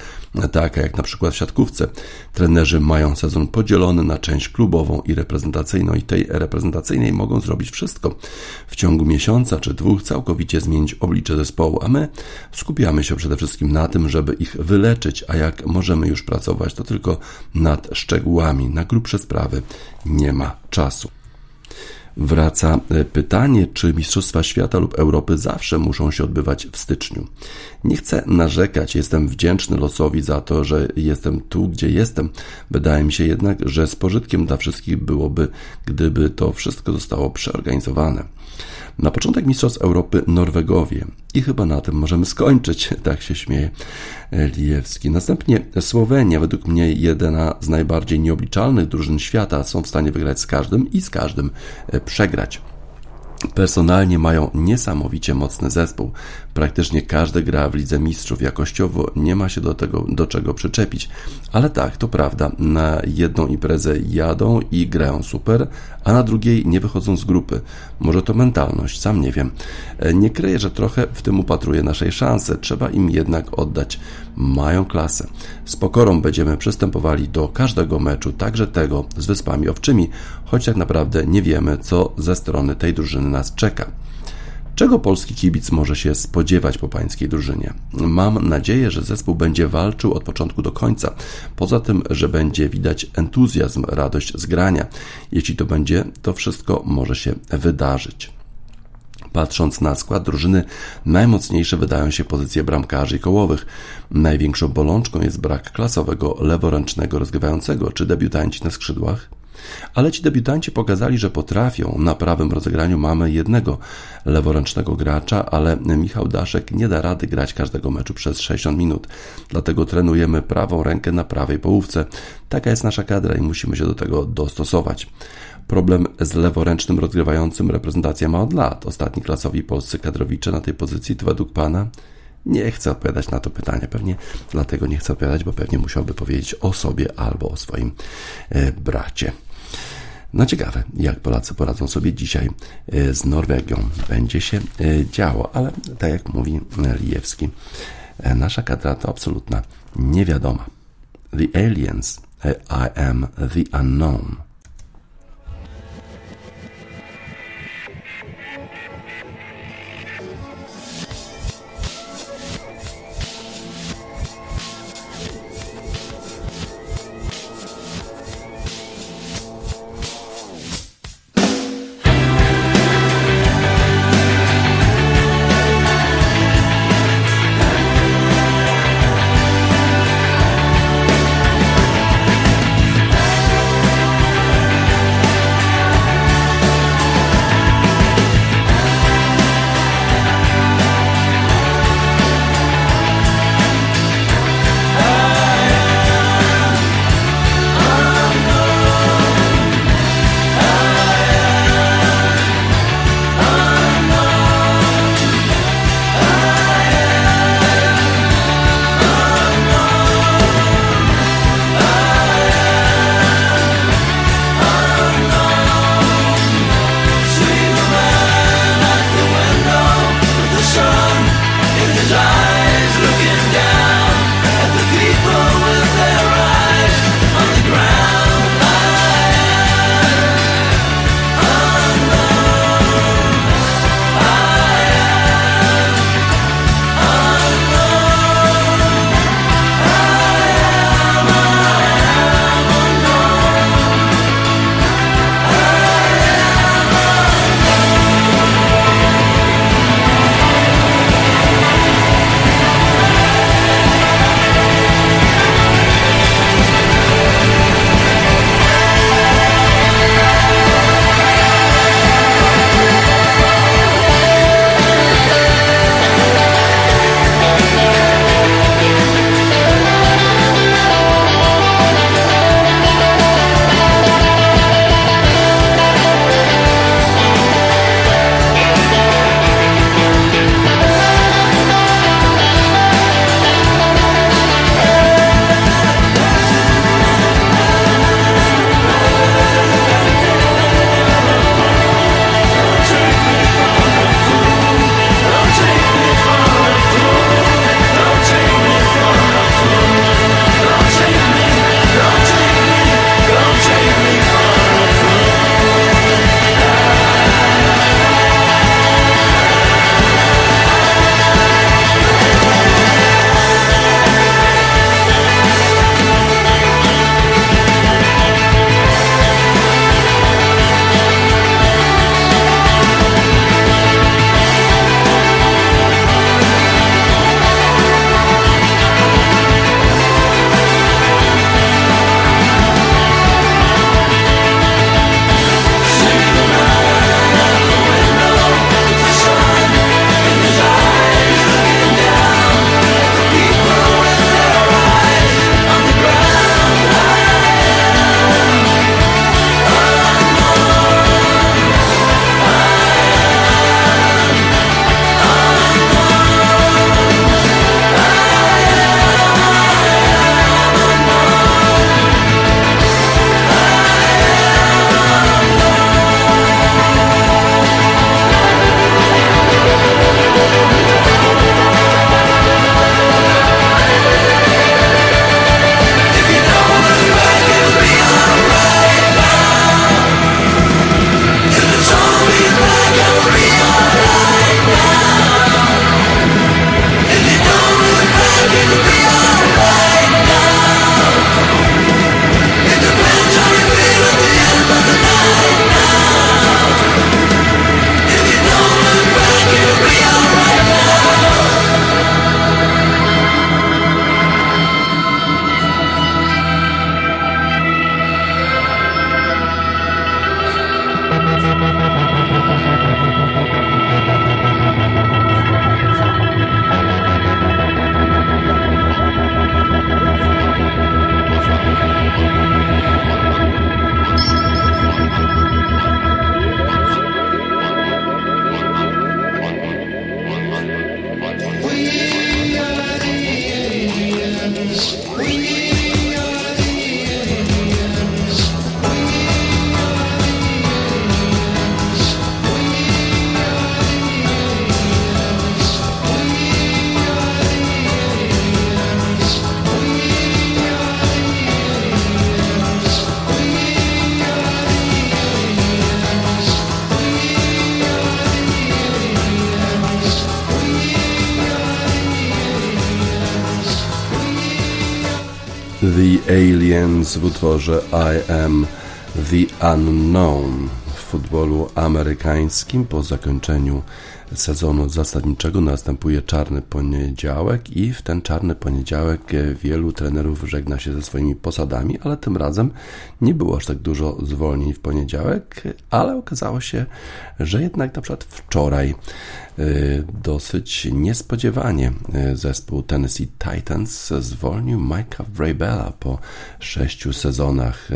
taka 0.51 0.81
jak 0.81 0.97
na 0.97 1.03
przykład 1.03 1.33
w 1.33 1.37
siatkówce. 1.37 1.87
Trenerzy 2.33 2.79
mają 2.79 3.15
sezon 3.15 3.47
podzielony 3.47 4.03
na 4.03 4.17
część 4.17 4.49
klubową 4.49 5.01
i 5.01 5.15
reprezentacyjną 5.15 5.93
i 5.93 6.01
tej 6.01 6.25
reprezentacyjnej 6.29 7.13
mogą 7.13 7.41
zrobić 7.41 7.71
wszystko. 7.71 8.15
W 8.67 8.75
ciągu 8.75 9.05
miesiąca 9.05 9.59
czy 9.59 9.73
dwóch 9.73 10.03
całkowicie 10.03 10.61
zmienić 10.61 10.93
oblicze 10.93 11.35
zespołu, 11.35 11.79
a 11.83 11.87
my 11.87 12.07
skupiamy 12.51 13.03
się 13.03 13.15
przede 13.15 13.37
wszystkim 13.37 13.71
na 13.71 13.87
tym, 13.87 14.09
żeby 14.09 14.33
ich 14.33 14.57
wyleczyć, 14.59 15.23
a 15.27 15.35
jak 15.35 15.65
możemy 15.65 16.07
już 16.07 16.23
pracować, 16.23 16.73
to 16.73 16.83
tylko 16.83 17.17
nad 17.53 17.87
szczegółami. 17.93 18.69
Na 18.69 18.85
grubsze 18.85 19.19
sprawy 19.19 19.61
nie 20.05 20.33
ma 20.33 20.55
czasu. 20.69 21.09
Wraca 22.17 22.79
e, 22.89 23.05
pytanie, 23.05 23.67
czy 23.73 23.93
Mistrzostwa 23.93 24.43
Świata 24.43 24.79
lub 24.79 24.99
Europy 24.99 25.37
zawsze 25.37 25.77
muszą 25.77 26.11
się 26.11 26.23
odbywać 26.23 26.67
w 26.71 26.77
styczniu. 26.77 27.27
Nie 27.83 27.97
chcę 27.97 28.23
narzekać, 28.25 28.95
jestem 28.95 29.27
wdzięczny 29.27 29.77
losowi 29.77 30.21
za 30.21 30.41
to, 30.41 30.63
że 30.63 30.87
jestem 30.95 31.41
tu, 31.41 31.67
gdzie 31.67 31.89
jestem. 31.89 32.29
Wydaje 32.71 33.03
mi 33.03 33.13
się 33.13 33.25
jednak, 33.25 33.69
że 33.69 33.87
z 33.87 33.95
pożytkiem 33.95 34.45
dla 34.45 34.57
wszystkich 34.57 34.97
byłoby, 34.97 35.47
gdyby 35.85 36.29
to 36.29 36.53
wszystko 36.53 36.91
zostało 36.91 37.29
przeorganizowane. 37.29 38.23
Na 38.99 39.11
początek 39.11 39.45
Mistrzostw 39.45 39.81
Europy 39.81 40.23
Norwegowie. 40.27 41.05
I 41.33 41.41
chyba 41.41 41.65
na 41.65 41.81
tym 41.81 41.95
możemy 41.95 42.25
skończyć, 42.25 42.89
tak 43.03 43.21
się 43.21 43.35
śmieje 43.35 43.69
Lijewski. 44.31 45.11
Następnie 45.11 45.65
Słowenia, 45.79 46.39
według 46.39 46.67
mnie 46.67 46.93
jedna 46.93 47.55
z 47.59 47.69
najbardziej 47.69 48.19
nieobliczalnych 48.19 48.87
drużyn 48.87 49.19
świata, 49.19 49.63
są 49.63 49.81
w 49.81 49.87
stanie 49.87 50.11
wygrać 50.11 50.39
z 50.39 50.47
każdym 50.47 50.91
i 50.91 51.01
z 51.01 51.09
każdym 51.09 51.49
przegrać. 52.05 52.61
Personalnie 53.53 54.19
mają 54.19 54.51
niesamowicie 54.53 55.33
mocny 55.33 55.71
zespół. 55.71 56.11
Praktycznie 56.53 57.01
każdy 57.01 57.43
gra 57.43 57.69
w 57.69 57.75
Lidze 57.75 57.99
Mistrzów. 57.99 58.41
Jakościowo 58.41 59.11
nie 59.15 59.35
ma 59.35 59.49
się 59.49 59.61
do 59.61 59.73
tego 59.73 60.05
do 60.09 60.27
czego 60.27 60.53
przyczepić. 60.53 61.09
Ale 61.51 61.69
tak, 61.69 61.97
to 61.97 62.07
prawda, 62.07 62.51
na 62.59 63.01
jedną 63.07 63.47
imprezę 63.47 63.95
jadą 64.09 64.59
i 64.71 64.87
grają 64.87 65.23
super, 65.23 65.67
a 66.03 66.13
na 66.13 66.23
drugiej 66.23 66.65
nie 66.65 66.79
wychodzą 66.79 67.17
z 67.17 67.25
grupy. 67.25 67.61
Może 67.99 68.21
to 68.21 68.33
mentalność, 68.33 69.01
sam 69.01 69.21
nie 69.21 69.31
wiem. 69.31 69.51
E, 69.99 70.13
nie 70.13 70.29
kryję, 70.29 70.59
że 70.59 70.71
trochę 70.71 71.07
w 71.13 71.21
tym 71.21 71.39
upatruję 71.39 71.83
naszej 71.83 72.11
szansy. 72.11 72.57
Trzeba 72.61 72.89
im 72.89 73.09
jednak 73.09 73.59
oddać. 73.59 73.99
Mają 74.35 74.85
klasę. 74.85 75.27
Z 75.65 75.75
pokorą 75.75 76.21
będziemy 76.21 76.57
przystępowali 76.57 77.29
do 77.29 77.47
każdego 77.47 77.99
meczu, 77.99 78.33
także 78.33 78.67
tego 78.67 79.05
z 79.17 79.25
Wyspami 79.25 79.69
Owczymi, 79.69 80.09
choć 80.55 80.65
tak 80.65 80.75
naprawdę 80.75 81.25
nie 81.25 81.41
wiemy, 81.41 81.77
co 81.77 82.13
ze 82.17 82.35
strony 82.35 82.75
tej 82.75 82.93
drużyny 82.93 83.29
nas 83.29 83.55
czeka. 83.55 83.91
Czego 84.75 84.99
polski 84.99 85.35
kibic 85.35 85.71
może 85.71 85.95
się 85.95 86.15
spodziewać 86.15 86.77
po 86.77 86.87
pańskiej 86.87 87.29
drużynie? 87.29 87.73
Mam 87.93 88.49
nadzieję, 88.49 88.91
że 88.91 89.01
zespół 89.01 89.35
będzie 89.35 89.67
walczył 89.67 90.13
od 90.13 90.23
początku 90.23 90.61
do 90.61 90.71
końca. 90.71 91.13
Poza 91.55 91.79
tym, 91.79 92.03
że 92.09 92.29
będzie 92.29 92.69
widać 92.69 93.07
entuzjazm, 93.15 93.85
radość 93.87 94.33
z 94.37 94.45
grania. 94.45 94.85
Jeśli 95.31 95.55
to 95.55 95.65
będzie, 95.65 96.05
to 96.21 96.33
wszystko 96.33 96.83
może 96.85 97.15
się 97.15 97.35
wydarzyć. 97.49 98.33
Patrząc 99.33 99.81
na 99.81 99.95
skład 99.95 100.23
drużyny, 100.23 100.63
najmocniejsze 101.05 101.77
wydają 101.77 102.11
się 102.11 102.23
pozycje 102.23 102.63
bramkarzy 102.63 103.15
i 103.15 103.19
kołowych. 103.19 103.65
Największą 104.11 104.67
bolączką 104.67 105.21
jest 105.21 105.41
brak 105.41 105.71
klasowego 105.71 106.37
leworęcznego 106.39 107.19
rozgrywającego. 107.19 107.91
Czy 107.91 108.05
debiutanci 108.05 108.63
na 108.63 108.71
skrzydłach? 108.71 109.29
Ale 109.93 110.11
ci 110.11 110.21
debiutanci 110.21 110.71
pokazali, 110.71 111.17
że 111.17 111.29
potrafią. 111.29 111.95
Na 111.99 112.15
prawym 112.15 112.51
rozegraniu 112.51 112.97
mamy 112.97 113.31
jednego 113.31 113.77
leworęcznego 114.25 114.95
gracza, 114.95 115.45
ale 115.45 115.77
Michał 115.77 116.27
Daszek 116.27 116.71
nie 116.71 116.87
da 116.87 117.01
rady 117.01 117.27
grać 117.27 117.53
każdego 117.53 117.91
meczu 117.91 118.13
przez 118.13 118.39
60 118.39 118.77
minut. 118.77 119.07
Dlatego 119.49 119.85
trenujemy 119.85 120.41
prawą 120.41 120.83
rękę 120.83 121.11
na 121.11 121.23
prawej 121.23 121.59
połówce. 121.59 122.05
Taka 122.49 122.69
jest 122.69 122.83
nasza 122.83 123.03
kadra 123.03 123.35
i 123.35 123.41
musimy 123.41 123.75
się 123.77 123.85
do 123.85 123.95
tego 123.95 124.25
dostosować. 124.25 125.07
Problem 125.67 126.07
z 126.19 126.33
leworęcznym 126.33 126.99
rozgrywającym 126.99 127.71
reprezentacja 127.71 128.29
ma 128.29 128.41
od 128.41 128.53
lat. 128.53 128.85
Ostatni 128.85 129.23
klasowi 129.23 129.63
polscy 129.63 129.99
kadrowicze 129.99 130.51
na 130.51 130.61
tej 130.61 130.73
pozycji 130.73 131.15
to 131.15 131.25
według 131.25 131.53
Pana 131.53 131.87
nie 132.45 132.71
chcę 132.71 132.91
odpowiadać 132.91 133.31
na 133.31 133.39
to 133.39 133.49
pytanie. 133.49 133.87
Pewnie 133.87 134.15
dlatego 134.51 134.87
nie 134.87 134.97
chcę 134.97 135.13
odpowiadać, 135.13 135.43
bo 135.43 135.53
pewnie 135.53 135.77
musiałby 135.77 136.13
powiedzieć 136.13 136.55
o 136.61 136.73
sobie 136.73 137.19
albo 137.19 137.49
o 137.49 137.57
swoim 137.57 137.91
e, 138.49 138.71
bracie. 138.71 139.31
No 140.35 140.45
ciekawe, 140.45 140.83
jak 140.97 141.19
Polacy 141.19 141.53
poradzą 141.53 141.87
sobie 141.87 142.13
dzisiaj 142.13 142.49
e, 142.91 143.13
z 143.13 143.25
Norwegią. 143.25 143.89
Będzie 144.09 144.41
się 144.41 144.57
e, 144.57 145.05
działo, 145.11 145.55
ale 145.55 145.71
tak 145.97 146.11
jak 146.11 146.33
mówi 146.33 146.61
Lijewski, 146.99 147.49
nasza 148.35 148.61
kadra 148.61 148.95
to 148.95 149.09
absolutna 149.09 149.61
niewiadoma. 149.95 150.65
The 151.31 151.65
aliens, 151.65 152.21
I 152.69 152.99
am 152.99 153.27
the 153.37 153.79
unknown. 153.79 154.44
Aliens 467.05 467.17
w 467.17 467.27
utworze 467.27 467.81
I 467.91 468.31
Am 468.31 468.67
The 469.29 469.73
Unknown 469.73 470.69
futbolu 471.15 471.69
amerykańskim 471.75 472.85
po 472.85 473.03
zakończeniu 473.03 473.81
sezonu 474.33 474.89
zasadniczego 474.89 475.61
następuje 475.61 476.21
czarny 476.21 476.61
poniedziałek 476.61 477.77
i 477.77 477.93
w 477.93 478.01
ten 478.01 478.21
czarny 478.21 478.55
poniedziałek 478.55 479.21
wielu 479.63 479.91
trenerów 479.91 480.43
żegna 480.49 480.79
się 480.79 480.93
ze 480.93 481.01
swoimi 481.01 481.35
posadami, 481.35 481.99
ale 481.99 482.17
tym 482.17 482.37
razem 482.37 482.71
nie 483.21 483.33
było 483.33 483.57
aż 483.57 483.65
tak 483.65 483.77
dużo 483.77 484.17
zwolnień 484.25 484.73
w 484.73 484.79
poniedziałek, 484.79 485.63
ale 485.89 486.17
okazało 486.17 486.61
się, 486.61 486.85
że 487.39 487.61
jednak 487.61 487.95
na 487.95 488.01
przykład 488.01 488.23
wczoraj 488.23 488.95
y, 489.59 490.03
dosyć 490.23 490.87
niespodziewanie 490.91 491.91
y, 492.31 492.37
zespół 492.37 492.83
Tennessee 492.83 493.27
Titans 493.27 494.13
zwolnił 494.19 494.79
Mike'a 494.79 495.25
Vrabela 495.33 495.93
po 495.99 496.19
sześciu 496.59 497.13
sezonach. 497.13 497.89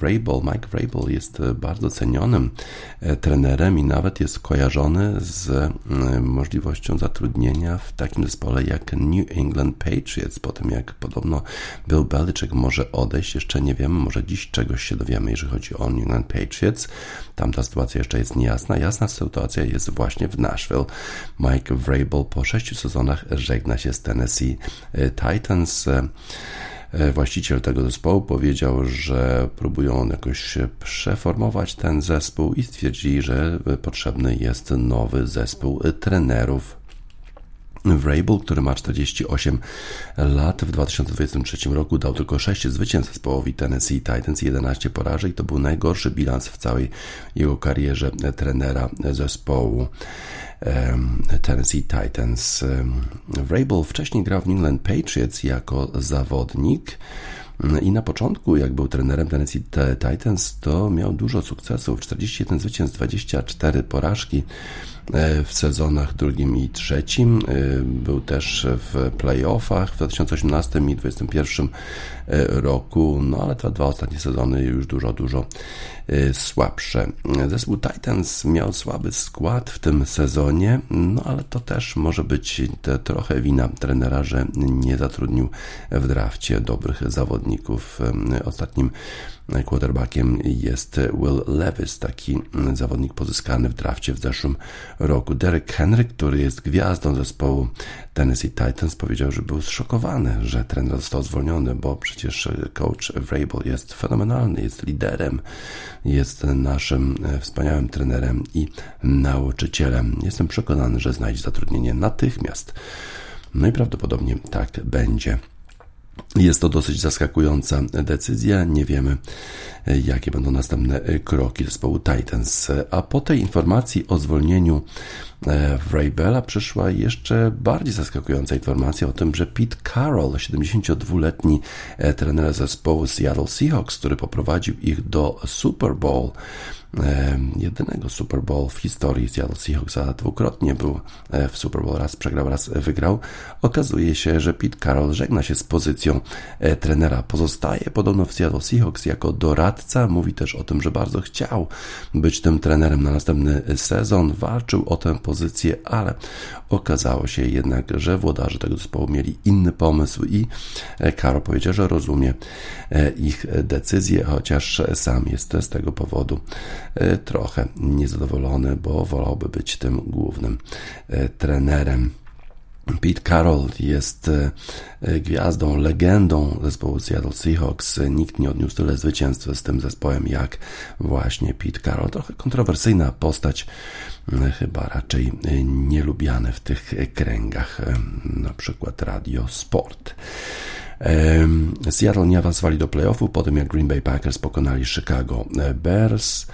Vrabel, 0.00 0.40
Mike 0.42 0.68
Vrabel 0.68 1.12
jest 1.12 1.42
bardzo 1.54 1.90
cenionym 2.38 2.50
trenerem 3.20 3.78
i 3.78 3.84
nawet 3.84 4.20
jest 4.20 4.38
kojarzony 4.38 5.14
z 5.20 5.72
możliwością 6.20 6.98
zatrudnienia 6.98 7.78
w 7.78 7.92
takim 7.92 8.24
zespole 8.24 8.64
jak 8.64 8.92
New 8.92 9.26
England 9.36 9.76
Patriots, 9.76 10.38
po 10.38 10.52
tym 10.52 10.70
jak 10.70 10.94
podobno 10.94 11.42
Bill 11.88 12.04
Belichick 12.04 12.52
może 12.52 12.92
odejść, 12.92 13.34
jeszcze 13.34 13.60
nie 13.60 13.74
wiemy, 13.74 13.94
może 13.94 14.24
dziś 14.24 14.50
czegoś 14.50 14.82
się 14.82 14.96
dowiemy, 14.96 15.30
jeżeli 15.30 15.52
chodzi 15.52 15.74
o 15.74 15.90
New 15.90 16.02
England 16.02 16.26
Patriots. 16.26 16.88
Tam 17.34 17.52
ta 17.52 17.62
sytuacja 17.62 17.98
jeszcze 17.98 18.18
jest 18.18 18.36
niejasna. 18.36 18.76
Jasna 18.76 19.08
sytuacja 19.08 19.64
jest 19.64 19.90
właśnie 19.90 20.28
w 20.28 20.38
Nashville. 20.38 20.84
Mike 21.40 21.74
Vrabel 21.74 22.24
po 22.30 22.44
sześciu 22.44 22.74
sezonach 22.74 23.24
żegna 23.30 23.78
się 23.78 23.92
z 23.92 24.02
Tennessee 24.02 24.58
Titans. 25.16 25.88
Właściciel 27.14 27.60
tego 27.60 27.82
zespołu 27.82 28.20
powiedział, 28.20 28.84
że 28.84 29.48
próbują 29.56 30.08
jakoś 30.08 30.58
przeformować 30.80 31.74
ten 31.74 32.02
zespół 32.02 32.54
i 32.54 32.62
stwierdzili, 32.62 33.22
że 33.22 33.58
potrzebny 33.82 34.36
jest 34.40 34.70
nowy 34.70 35.26
zespół 35.26 35.80
trenerów. 36.00 36.76
Vrabel, 37.84 38.38
który 38.38 38.62
ma 38.62 38.74
48 38.74 39.58
lat, 40.16 40.64
w 40.64 40.70
2023 40.70 41.70
roku 41.70 41.98
dał 41.98 42.14
tylko 42.14 42.38
6 42.38 42.68
zwycięstw 42.68 43.12
zespołowi 43.12 43.54
Tennessee 43.54 44.00
Titans, 44.00 44.42
11 44.42 44.90
porażek. 44.90 45.34
To 45.34 45.44
był 45.44 45.58
najgorszy 45.58 46.10
bilans 46.10 46.48
w 46.48 46.56
całej 46.56 46.90
jego 47.36 47.56
karierze 47.56 48.10
trenera 48.36 48.90
zespołu. 49.10 49.86
Tennessee 51.42 51.82
Titans. 51.82 52.64
Vrabel 53.28 53.84
wcześniej 53.84 54.24
grał 54.24 54.40
w 54.40 54.46
New 54.46 54.56
England 54.56 54.82
Patriots 54.82 55.42
jako 55.42 55.90
zawodnik. 55.94 56.98
I 57.82 57.92
na 57.92 58.02
początku, 58.02 58.56
jak 58.56 58.72
był 58.72 58.88
trenerem 58.88 59.28
Tennessee 59.28 59.62
Titans, 60.10 60.58
to 60.60 60.90
miał 60.90 61.12
dużo 61.12 61.42
sukcesów: 61.42 62.00
41 62.00 62.60
zwycięstw, 62.60 62.96
24 62.96 63.82
porażki. 63.82 64.42
E, 65.12 65.44
w 65.44 65.52
sezonach 65.52 66.14
drugim 66.14 66.56
i 66.56 66.68
trzecim. 66.68 67.38
E, 67.38 67.82
był 67.82 68.20
też 68.20 68.66
w 68.70 69.10
playoffach 69.18 69.92
w 69.92 69.96
2018 69.96 70.78
i 70.78 70.96
2021 70.96 71.68
e, 72.28 72.60
roku, 72.60 73.20
no 73.22 73.38
ale 73.42 73.56
te 73.56 73.70
dwa 73.70 73.84
ostatnie 73.84 74.18
sezony 74.18 74.62
już 74.62 74.86
dużo, 74.86 75.12
dużo 75.12 75.46
słabsze. 76.32 77.12
Zespół 77.48 77.76
Titans 77.76 78.44
miał 78.44 78.72
słaby 78.72 79.12
skład 79.12 79.70
w 79.70 79.78
tym 79.78 80.06
sezonie, 80.06 80.80
no 80.90 81.22
ale 81.24 81.44
to 81.44 81.60
też 81.60 81.96
może 81.96 82.24
być 82.24 82.62
trochę 83.04 83.40
wina 83.40 83.68
trenera, 83.68 84.22
że 84.22 84.46
nie 84.54 84.96
zatrudnił 84.96 85.48
w 85.90 86.08
drafcie 86.08 86.60
dobrych 86.60 87.10
zawodników. 87.10 88.00
Ostatnim 88.44 88.90
quarterbackiem 89.64 90.38
jest 90.44 91.00
Will 91.20 91.42
Levis, 91.46 91.98
taki 91.98 92.38
zawodnik 92.74 93.14
pozyskany 93.14 93.68
w 93.68 93.74
drafcie 93.74 94.14
w 94.14 94.18
zeszłym 94.18 94.56
roku. 94.98 95.34
Derek 95.34 95.72
Henry, 95.72 96.04
który 96.04 96.38
jest 96.38 96.60
gwiazdą 96.60 97.14
zespołu 97.14 97.68
Tennessee 98.14 98.50
Titans, 98.50 98.96
powiedział, 98.96 99.32
że 99.32 99.42
był 99.42 99.62
zszokowany, 99.62 100.36
że 100.42 100.64
trener 100.64 100.96
został 100.96 101.22
zwolniony, 101.22 101.74
bo 101.74 101.96
przecież 101.96 102.48
coach 102.72 103.12
Vrabel 103.16 103.60
jest 103.64 103.92
fenomenalny, 103.92 104.62
jest 104.62 104.86
liderem, 104.86 105.40
jest 106.04 106.44
naszym 106.44 107.14
wspaniałym 107.40 107.88
trenerem 107.88 108.44
i 108.54 108.68
nauczycielem. 109.02 110.16
Jestem 110.22 110.48
przekonany, 110.48 111.00
że 111.00 111.12
znajdzie 111.12 111.42
zatrudnienie 111.42 111.94
natychmiast. 111.94 112.74
No 113.54 113.66
i 113.66 113.72
prawdopodobnie 113.72 114.36
tak 114.50 114.70
będzie. 114.84 115.38
Jest 116.36 116.60
to 116.60 116.68
dosyć 116.68 117.00
zaskakująca 117.00 117.82
decyzja. 117.82 118.64
Nie 118.64 118.84
wiemy, 118.84 119.16
jakie 120.04 120.30
będą 120.30 120.50
następne 120.50 121.00
kroki 121.24 121.64
zespołu 121.64 121.98
Titans. 121.98 122.70
A 122.90 123.02
po 123.02 123.20
tej 123.20 123.40
informacji 123.40 124.06
o 124.08 124.18
zwolnieniu 124.18 124.82
e, 125.46 125.78
Vrabela 125.78 126.42
przyszła 126.42 126.90
jeszcze 126.90 127.50
bardziej 127.60 127.94
zaskakująca 127.94 128.54
informacja 128.54 129.08
o 129.08 129.12
tym, 129.12 129.34
że 129.34 129.46
Pete 129.46 129.76
Carroll, 129.94 130.32
72-letni 130.32 131.60
e, 131.98 132.14
trener 132.14 132.54
zespołu 132.54 133.06
Seattle 133.06 133.46
Seahawks, 133.46 133.98
który 133.98 134.16
poprowadził 134.16 134.74
ich 134.80 135.08
do 135.08 135.40
Super 135.46 135.94
Bowl, 135.94 136.30
jedynego 137.56 138.08
Super 138.08 138.42
Bowl 138.42 138.68
w 138.68 138.78
historii 138.78 139.28
Seattle 139.28 139.56
Seahawks, 139.56 139.96
a 139.96 140.12
dwukrotnie 140.12 140.74
był 140.74 141.00
e, 141.30 141.48
w 141.48 141.58
Super 141.58 141.82
Bowl, 141.82 141.98
raz 141.98 142.16
przegrał, 142.16 142.48
raz 142.48 142.68
wygrał. 142.68 143.18
Okazuje 143.62 144.14
się, 144.14 144.40
że 144.40 144.54
Pete 144.54 144.78
Carroll 144.78 145.12
żegna 145.12 145.42
się 145.42 145.54
z 145.54 145.62
pozycją 145.64 146.20
e, 146.58 146.76
trenera. 146.76 147.22
Pozostaje 147.22 147.80
podobno 147.80 148.24
w 148.24 148.32
Seattle 148.32 148.60
Seahawks 148.60 149.06
jako 149.06 149.32
doradca. 149.32 150.06
Mówi 150.06 150.32
też 150.32 150.54
o 150.54 150.64
tym, 150.64 150.82
że 150.82 150.90
bardzo 150.90 151.20
chciał 151.20 151.66
być 152.14 152.40
tym 152.40 152.58
trenerem 152.58 153.02
na 153.02 153.10
następny 153.10 153.62
sezon. 153.76 154.32
Walczył 154.32 154.84
o 154.86 154.96
tę 154.96 155.18
ale 155.84 156.14
okazało 156.68 157.26
się 157.26 157.42
jednak, 157.42 157.84
że 157.94 158.18
włodarze 158.18 158.58
tego 158.58 158.76
zespołu 158.76 159.08
mieli 159.08 159.38
inny 159.44 159.72
pomysł 159.72 160.24
i 160.24 160.46
e, 160.98 161.12
Carroll 161.12 161.42
powiedział, 161.42 161.72
że 161.72 161.88
rozumie 161.88 162.34
ich 163.16 163.46
decyzję, 163.62 164.24
chociaż 164.24 164.82
sam 164.94 165.24
jest 165.26 165.56
z 165.60 165.68
tego 165.68 165.92
powodu 165.92 166.40
E, 166.98 167.18
trochę 167.18 167.68
niezadowolony, 167.76 168.76
bo 168.76 169.04
wolałby 169.04 169.48
być 169.48 169.76
tym 169.76 170.00
głównym 170.06 170.58
e, 171.08 171.28
trenerem. 171.28 172.10
Pete 173.00 173.20
Carroll 173.28 173.68
jest 173.80 174.30
e, 175.02 175.20
gwiazdą, 175.20 175.76
legendą 175.76 176.60
zespołu 176.62 177.00
Seattle 177.00 177.32
Seahawks. 177.32 178.00
Nikt 178.10 178.38
nie 178.38 178.50
odniósł 178.50 178.76
tyle 178.76 178.96
zwycięstw 178.96 179.58
z 179.58 179.62
tym 179.62 179.80
zespołem 179.80 180.26
jak 180.26 180.58
właśnie 181.00 181.54
Pete 181.54 181.80
Carroll. 181.80 182.10
Trochę 182.10 182.34
kontrowersyjna 182.34 183.12
postać, 183.12 183.66
chyba 184.58 184.86
raczej 184.94 185.32
nielubiany 185.64 186.52
w 186.52 186.60
tych 186.60 186.94
kręgach, 187.14 187.80
na 188.24 188.50
przykład 188.50 189.02
Radio 189.02 189.48
Sport. 189.48 190.14
Seattle 191.90 192.26
nie 192.26 192.38
awansowali 192.38 192.78
do 192.78 192.88
playoffu 192.88 193.28
po 193.28 193.42
tym, 193.42 193.56
jak 193.56 193.68
Green 193.68 193.88
Bay 193.88 194.02
Packers 194.02 194.38
pokonali 194.38 194.84
Chicago 194.84 195.44
Bears. 195.74 196.46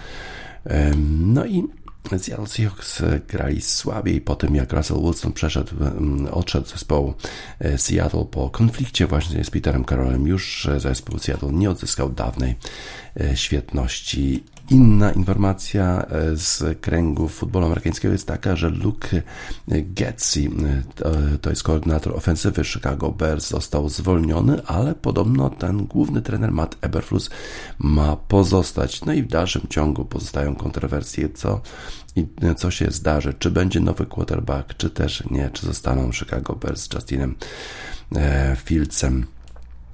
No 1.20 1.46
i 1.46 1.64
Seattle 2.18 2.46
Seahawks 2.46 3.02
grali 3.28 3.60
słabiej 3.60 4.20
po 4.20 4.36
tym, 4.36 4.54
jak 4.54 4.72
Russell 4.72 5.00
Wilson 5.00 5.32
przeszedł, 5.32 5.74
odszedł 6.30 6.66
z 6.66 6.72
zespołu 6.72 7.14
e, 7.58 7.78
Seattle 7.78 8.24
po 8.24 8.50
konflikcie 8.50 9.06
właśnie 9.06 9.44
z 9.44 9.50
Peterem 9.50 9.84
Carrollem. 9.84 10.26
Już 10.26 10.68
zespół 10.76 11.18
Seattle 11.18 11.52
nie 11.52 11.70
odzyskał 11.70 12.10
dawnej 12.10 12.54
e, 13.20 13.36
świetności 13.36 14.44
Inna 14.70 15.12
informacja 15.12 16.06
e, 16.06 16.36
z 16.36 16.80
kręgów 16.80 17.34
futbolu 17.34 17.66
amerykańskiego 17.66 18.12
jest 18.12 18.26
taka, 18.26 18.56
że 18.56 18.68
Luke 18.68 19.22
Getzi, 19.68 20.50
e, 21.04 21.38
to 21.38 21.50
jest 21.50 21.62
koordynator 21.62 22.16
ofensywy 22.16 22.64
Chicago 22.64 23.10
Bears, 23.10 23.48
został 23.48 23.88
zwolniony, 23.88 24.66
ale 24.66 24.94
podobno 24.94 25.50
ten 25.50 25.86
główny 25.86 26.22
trener 26.22 26.52
Matt 26.52 26.76
Eberflus 26.80 27.30
ma 27.78 28.16
pozostać. 28.16 29.04
No 29.04 29.12
i 29.12 29.22
w 29.22 29.28
dalszym 29.28 29.62
ciągu 29.70 30.04
pozostają 30.04 30.56
kontrowersje, 30.56 31.28
co 31.28 31.60
i 32.16 32.26
co 32.56 32.70
się 32.70 32.90
zdarzy, 32.90 33.34
czy 33.38 33.50
będzie 33.50 33.80
nowy 33.80 34.06
quarterback, 34.06 34.76
czy 34.76 34.90
też 34.90 35.24
nie, 35.30 35.50
czy 35.52 35.66
zostaną 35.66 36.12
Chicago 36.12 36.54
Bears 36.54 36.80
z 36.80 36.94
Justinem 36.94 37.34
e, 38.16 38.56
Fieldsem 38.64 39.26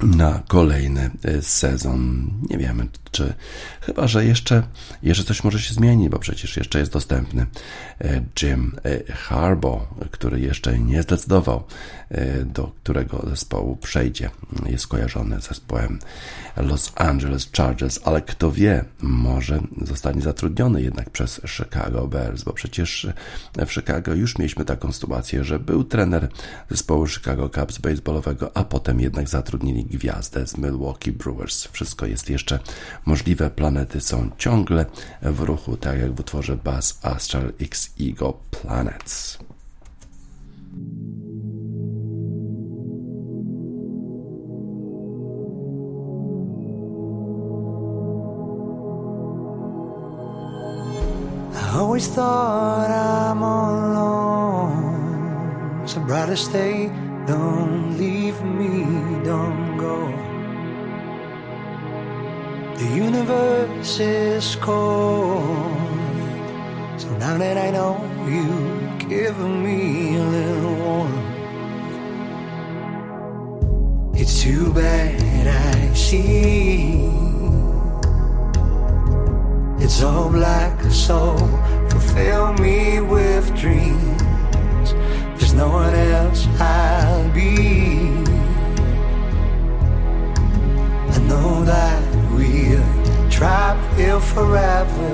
na 0.02 0.42
kolejny 0.48 1.10
e, 1.24 1.42
sezon. 1.42 2.30
Nie 2.50 2.58
wiemy, 2.58 2.86
czy 3.10 3.34
chyba, 3.80 4.08
że 4.08 4.24
jeszcze, 4.24 4.62
jeszcze 5.02 5.24
coś 5.24 5.44
może 5.44 5.60
się 5.60 5.74
zmienić, 5.74 6.08
bo 6.08 6.18
przecież 6.18 6.56
jeszcze 6.56 6.78
jest 6.78 6.92
dostępny 6.92 7.46
e, 8.00 8.22
Jim 8.42 8.76
e, 8.84 9.12
Harbaugh, 9.12 9.82
który 10.10 10.40
jeszcze 10.40 10.78
nie 10.78 11.02
zdecydował, 11.02 11.64
do 12.44 12.72
którego 12.82 13.26
zespołu 13.30 13.76
przejdzie. 13.76 14.30
Jest 14.66 14.86
kojarzony 14.86 15.40
z 15.40 15.48
zespołem 15.48 15.98
Los 16.56 16.92
Angeles 16.96 17.50
Chargers, 17.56 18.00
ale 18.04 18.22
kto 18.22 18.52
wie, 18.52 18.84
może 19.02 19.60
zostanie 19.82 20.22
zatrudniony 20.22 20.82
jednak 20.82 21.10
przez 21.10 21.40
Chicago 21.46 22.06
Bears, 22.06 22.44
bo 22.44 22.52
przecież 22.52 23.06
w 23.66 23.72
Chicago 23.72 24.14
już 24.14 24.38
mieliśmy 24.38 24.64
taką 24.64 24.92
sytuację, 24.92 25.44
że 25.44 25.58
był 25.58 25.84
trener 25.84 26.28
zespołu 26.70 27.06
Chicago 27.06 27.48
Cubs 27.48 27.78
baseballowego, 27.78 28.56
a 28.56 28.64
potem 28.64 29.00
jednak 29.00 29.28
zatrudnili 29.28 29.86
gwiazdę 29.90 30.46
z 30.46 30.58
Milwaukee 30.58 31.12
Brewers. 31.12 31.64
Wszystko 31.64 32.06
jest 32.06 32.30
jeszcze 32.30 32.58
możliwe, 33.06 33.50
planety 33.50 34.00
są 34.00 34.30
ciągle 34.38 34.86
w 35.22 35.40
ruchu, 35.40 35.76
tak 35.76 35.98
jak 35.98 36.12
w 36.12 36.20
utworze 36.20 36.56
Bass 36.56 36.98
Astral 37.02 37.52
X 37.60 37.94
Ego 38.00 38.38
Planets. 38.50 39.38
Always 51.72 52.08
thought 52.08 52.90
I'm 52.90 53.42
alone. 53.42 54.90
So 55.86 56.00
brother, 56.00 56.36
stay, 56.36 56.90
don't 57.26 57.98
leave 57.98 58.42
me, 58.44 58.84
don't 59.24 59.69
go. 59.80 59.96
The 62.76 62.88
universe 63.06 63.98
is 64.00 64.56
cold. 64.56 65.76
So 66.98 67.08
now 67.18 67.36
that 67.38 67.56
I 67.56 67.70
know 67.70 67.92
you 68.34 68.46
give 69.08 69.38
me 69.38 70.16
a 70.16 70.26
little 70.36 70.74
warmth. 70.84 71.26
It's 74.20 74.42
too 74.42 74.72
bad 74.72 75.46
I 75.46 75.94
see 75.94 77.10
it's 79.90 80.02
all 80.02 80.30
black, 80.30 80.80
so 80.90 81.36
fulfill 81.90 82.52
me 82.54 83.00
with 83.00 83.44
dreams. 83.56 84.94
There's 85.36 85.52
no 85.52 85.68
one 85.68 85.94
else 85.94 86.46
I'll 86.60 87.28
be. 87.34 88.29
That 91.70 92.02
we'll 92.34 92.84
trapped 93.30 93.86
here 93.96 94.20
forever. 94.34 95.12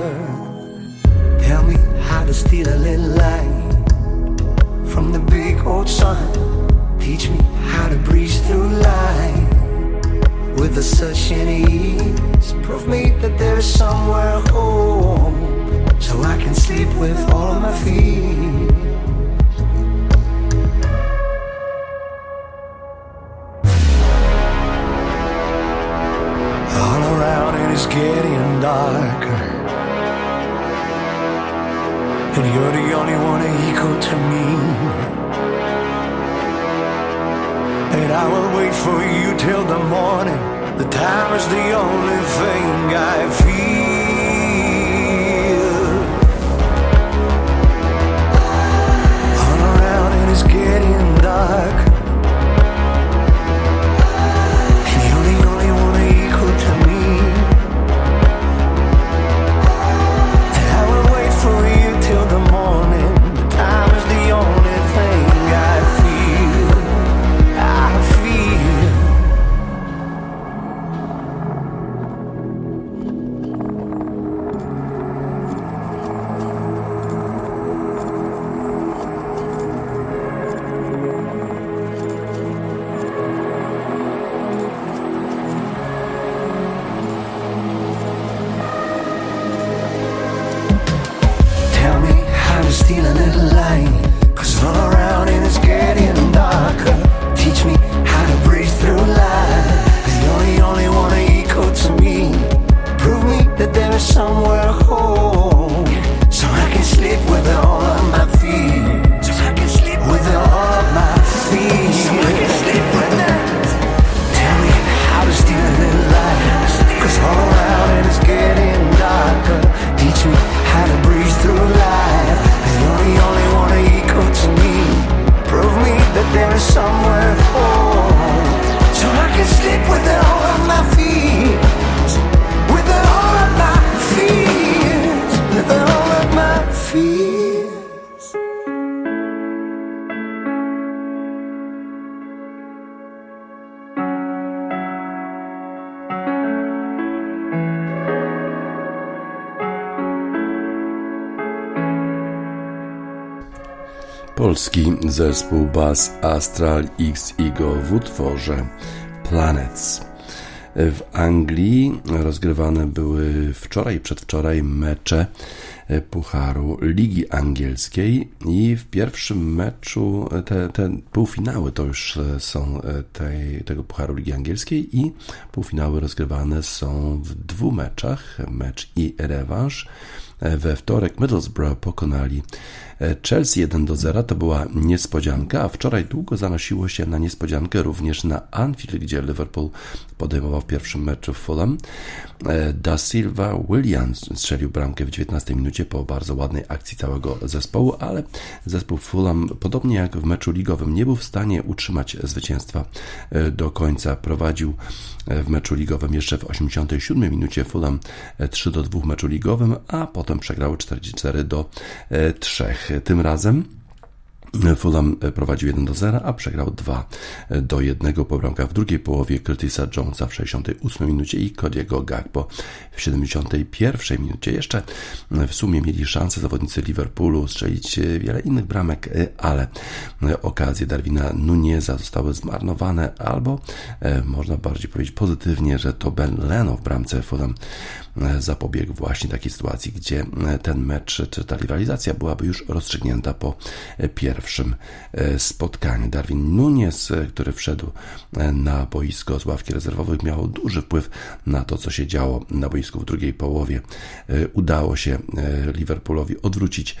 Tell 1.45 1.63
me 1.69 1.77
how 2.09 2.25
to 2.25 2.33
steal 2.33 2.67
a 2.67 2.79
little 2.87 3.11
light 3.25 3.73
from 4.91 5.05
the 5.15 5.19
big 5.19 5.55
old 5.71 5.87
sun. 5.87 6.27
Teach 6.99 7.29
me 7.29 7.39
how 7.73 7.87
to 7.89 7.97
breeze 8.07 8.39
through 8.47 8.69
life 8.91 9.49
with 10.59 10.83
a 10.83 10.85
such 10.99 11.31
an 11.39 11.47
ease. 11.47 12.53
Prove 12.65 12.87
me 12.87 13.01
that 13.21 13.37
there's 13.37 13.69
somewhere 13.81 14.39
home, 14.55 15.37
so 15.99 16.13
I 16.33 16.35
can 16.43 16.55
sleep 16.55 16.89
with 17.03 17.19
all 17.33 17.49
of 17.55 17.61
my 17.61 17.75
feet. 17.83 18.71
And 32.37 32.45
you're 32.53 32.71
the 32.71 32.93
only 32.93 33.15
one 33.15 33.41
equal 33.67 33.97
to 33.99 34.15
me. 34.29 34.45
And 37.97 38.11
I 38.13 38.27
will 38.31 38.49
wait 38.55 38.75
for 38.75 39.01
you 39.01 39.35
till 39.39 39.65
the 39.65 39.79
morning. 39.79 40.37
The 40.77 40.87
time 40.87 41.33
is 41.33 41.47
the 41.47 41.71
only 41.73 42.23
thing 42.37 42.93
I 42.93 43.27
feel. 43.41 43.57
All 49.41 49.61
around 49.73 50.11
and 50.13 50.29
it 50.29 50.33
is 50.33 50.43
getting 50.43 51.15
dark. 51.23 51.86
Zespół 155.11 155.65
Bass 155.65 156.11
Astral 156.21 156.89
X 156.99 157.33
Ego 157.39 157.75
w 157.75 157.93
utworze 157.93 158.65
Planets. 159.29 160.01
W 160.75 161.01
Anglii 161.13 162.01
rozgrywane 162.05 162.87
były 162.87 163.53
wczoraj 163.53 163.95
i 163.95 163.99
przedwczoraj 163.99 164.63
mecze 164.63 165.25
Pucharu 166.09 166.77
Ligi 166.81 167.29
Angielskiej 167.29 168.31
i 168.45 168.75
w 168.75 168.85
pierwszym 168.85 169.55
meczu 169.55 170.29
te, 170.45 170.69
te 170.69 170.89
półfinały 171.11 171.71
to 171.71 171.83
już 171.83 172.19
są 172.39 172.81
tej, 173.13 173.63
tego 173.63 173.83
Pucharu 173.83 174.15
Ligi 174.15 174.33
Angielskiej 174.33 174.97
i 174.97 175.11
półfinały 175.51 175.99
rozgrywane 175.99 176.63
są 176.63 177.21
w 177.23 177.33
dwóch 177.33 177.73
meczach, 177.73 178.37
mecz 178.51 178.91
i 178.95 179.15
rewanż. 179.17 179.87
We 180.41 180.75
wtorek 180.75 181.19
Middlesbrough 181.19 181.79
pokonali 181.79 182.43
Chelsea 183.29 183.59
1 183.59 183.85
do 183.85 183.95
0. 183.95 184.23
To 184.23 184.35
była 184.35 184.65
niespodzianka, 184.75 185.61
a 185.61 185.67
wczoraj 185.67 186.05
długo 186.05 186.37
zanosiło 186.37 186.87
się 186.87 187.05
na 187.05 187.17
niespodziankę 187.17 187.83
również 187.83 188.23
na 188.23 188.51
Anfield, 188.51 188.95
gdzie 188.95 189.21
Liverpool 189.21 189.69
podejmował 190.17 190.61
w 190.61 190.65
pierwszym 190.65 191.03
meczu 191.03 191.33
Fulham. 191.33 191.77
Da 192.73 192.97
Silva 192.97 193.63
Williams 193.69 194.29
strzelił 194.35 194.69
bramkę 194.69 195.05
w 195.05 195.09
19 195.09 195.55
minucie 195.55 195.85
po 195.85 196.03
bardzo 196.03 196.35
ładnej 196.35 196.63
akcji 196.67 196.97
całego 196.97 197.37
zespołu, 197.41 197.95
ale 197.99 198.23
zespół 198.65 198.97
Fulham, 198.97 199.49
podobnie 199.59 199.95
jak 199.95 200.17
w 200.17 200.23
meczu 200.23 200.51
ligowym, 200.51 200.93
nie 200.93 201.05
był 201.05 201.15
w 201.15 201.23
stanie 201.23 201.63
utrzymać 201.63 202.17
zwycięstwa 202.23 202.85
do 203.51 203.71
końca. 203.71 204.15
Prowadził 204.15 204.73
w 205.27 205.49
meczu 205.49 205.75
ligowym 205.75 206.13
jeszcze 206.13 206.37
w 206.37 206.43
87 206.43 207.31
minucie 207.31 207.63
Fulham 207.63 207.99
3 208.51 208.71
do 208.71 208.83
2 208.83 208.99
w 208.99 209.05
meczu 209.05 209.27
ligowym, 209.27 209.75
a 209.87 210.07
potem 210.07 210.39
przegrały 210.39 210.77
44 210.77 211.43
do 211.43 211.69
3. 212.39 212.65
Tym 213.03 213.21
razem 213.21 213.63
Fulham 214.77 215.15
prowadził 215.35 215.67
1 215.67 215.85
do 215.85 215.93
0, 215.93 216.21
a 216.23 216.33
przegrał 216.33 216.71
2 216.71 217.09
do 217.61 217.81
1 217.81 218.13
po 218.13 218.37
bramkach 218.37 218.69
w 218.69 218.73
drugiej 218.73 218.99
połowie 218.99 219.39
Curtisa 219.39 219.87
Jonesa 219.97 220.25
w 220.25 220.33
68 220.33 221.07
minucie 221.07 221.37
i 221.37 221.53
Cody'ego 221.53 222.05
Gagbo 222.05 222.47
w 222.91 223.01
71 223.01 224.21
minucie. 224.21 224.51
Jeszcze 224.51 224.81
w 225.47 225.53
sumie 225.53 225.81
mieli 225.81 226.05
szansę 226.05 226.41
zawodnicy 226.41 226.81
Liverpoolu 226.81 227.47
strzelić 227.47 227.99
wiele 228.19 228.39
innych 228.39 228.65
bramek, 228.65 229.09
ale 229.37 229.67
okazje 230.41 230.87
Darwina 230.87 231.33
Nuneza 231.33 231.97
zostały 231.97 232.33
zmarnowane, 232.33 233.13
albo 233.19 233.59
e, 233.99 234.21
można 234.21 234.57
bardziej 234.57 234.89
powiedzieć 234.89 235.15
pozytywnie, 235.15 235.79
że 235.79 235.93
to 235.93 236.11
Ben 236.11 236.37
Leno 236.47 236.77
w 236.77 236.81
bramce 236.81 237.21
Fulham 237.21 237.55
e, 238.21 238.41
zapobiegł 238.41 238.93
właśnie 238.93 239.29
takiej 239.29 239.51
sytuacji, 239.51 239.91
gdzie 239.91 240.25
e, 240.47 240.59
ten 240.59 240.85
mecz, 240.85 241.29
czy 241.29 241.45
ta 241.45 241.57
rywalizacja 241.57 242.13
byłaby 242.13 242.45
już 242.45 242.65
rozstrzygnięta 242.67 243.33
po 243.33 243.57
pierwszym 244.15 244.36
pierwszym 244.37 244.75
e, 245.13 245.39
spotkaniu. 245.39 246.09
Darwin 246.09 246.55
Nunes, 246.55 247.11
e, 247.11 247.25
który 247.25 247.51
wszedł 247.51 247.91
e, 248.37 248.51
na 248.51 248.85
boisko 248.85 249.39
z 249.39 249.45
ławki 249.45 249.73
rezerwowych, 249.73 250.23
miał 250.23 250.47
duży 250.47 250.81
wpływ 250.81 251.09
na 251.45 251.63
to, 251.65 251.77
co 251.77 251.91
się 251.91 252.07
działo 252.07 252.45
na 252.49 252.69
boisku 252.69 252.99
w 252.99 253.05
drugiej 253.05 253.33
połowie. 253.33 253.81
Udało 254.53 254.95
się 254.95 255.19
Liverpoolowi 255.73 256.41
odwrócić 256.41 256.95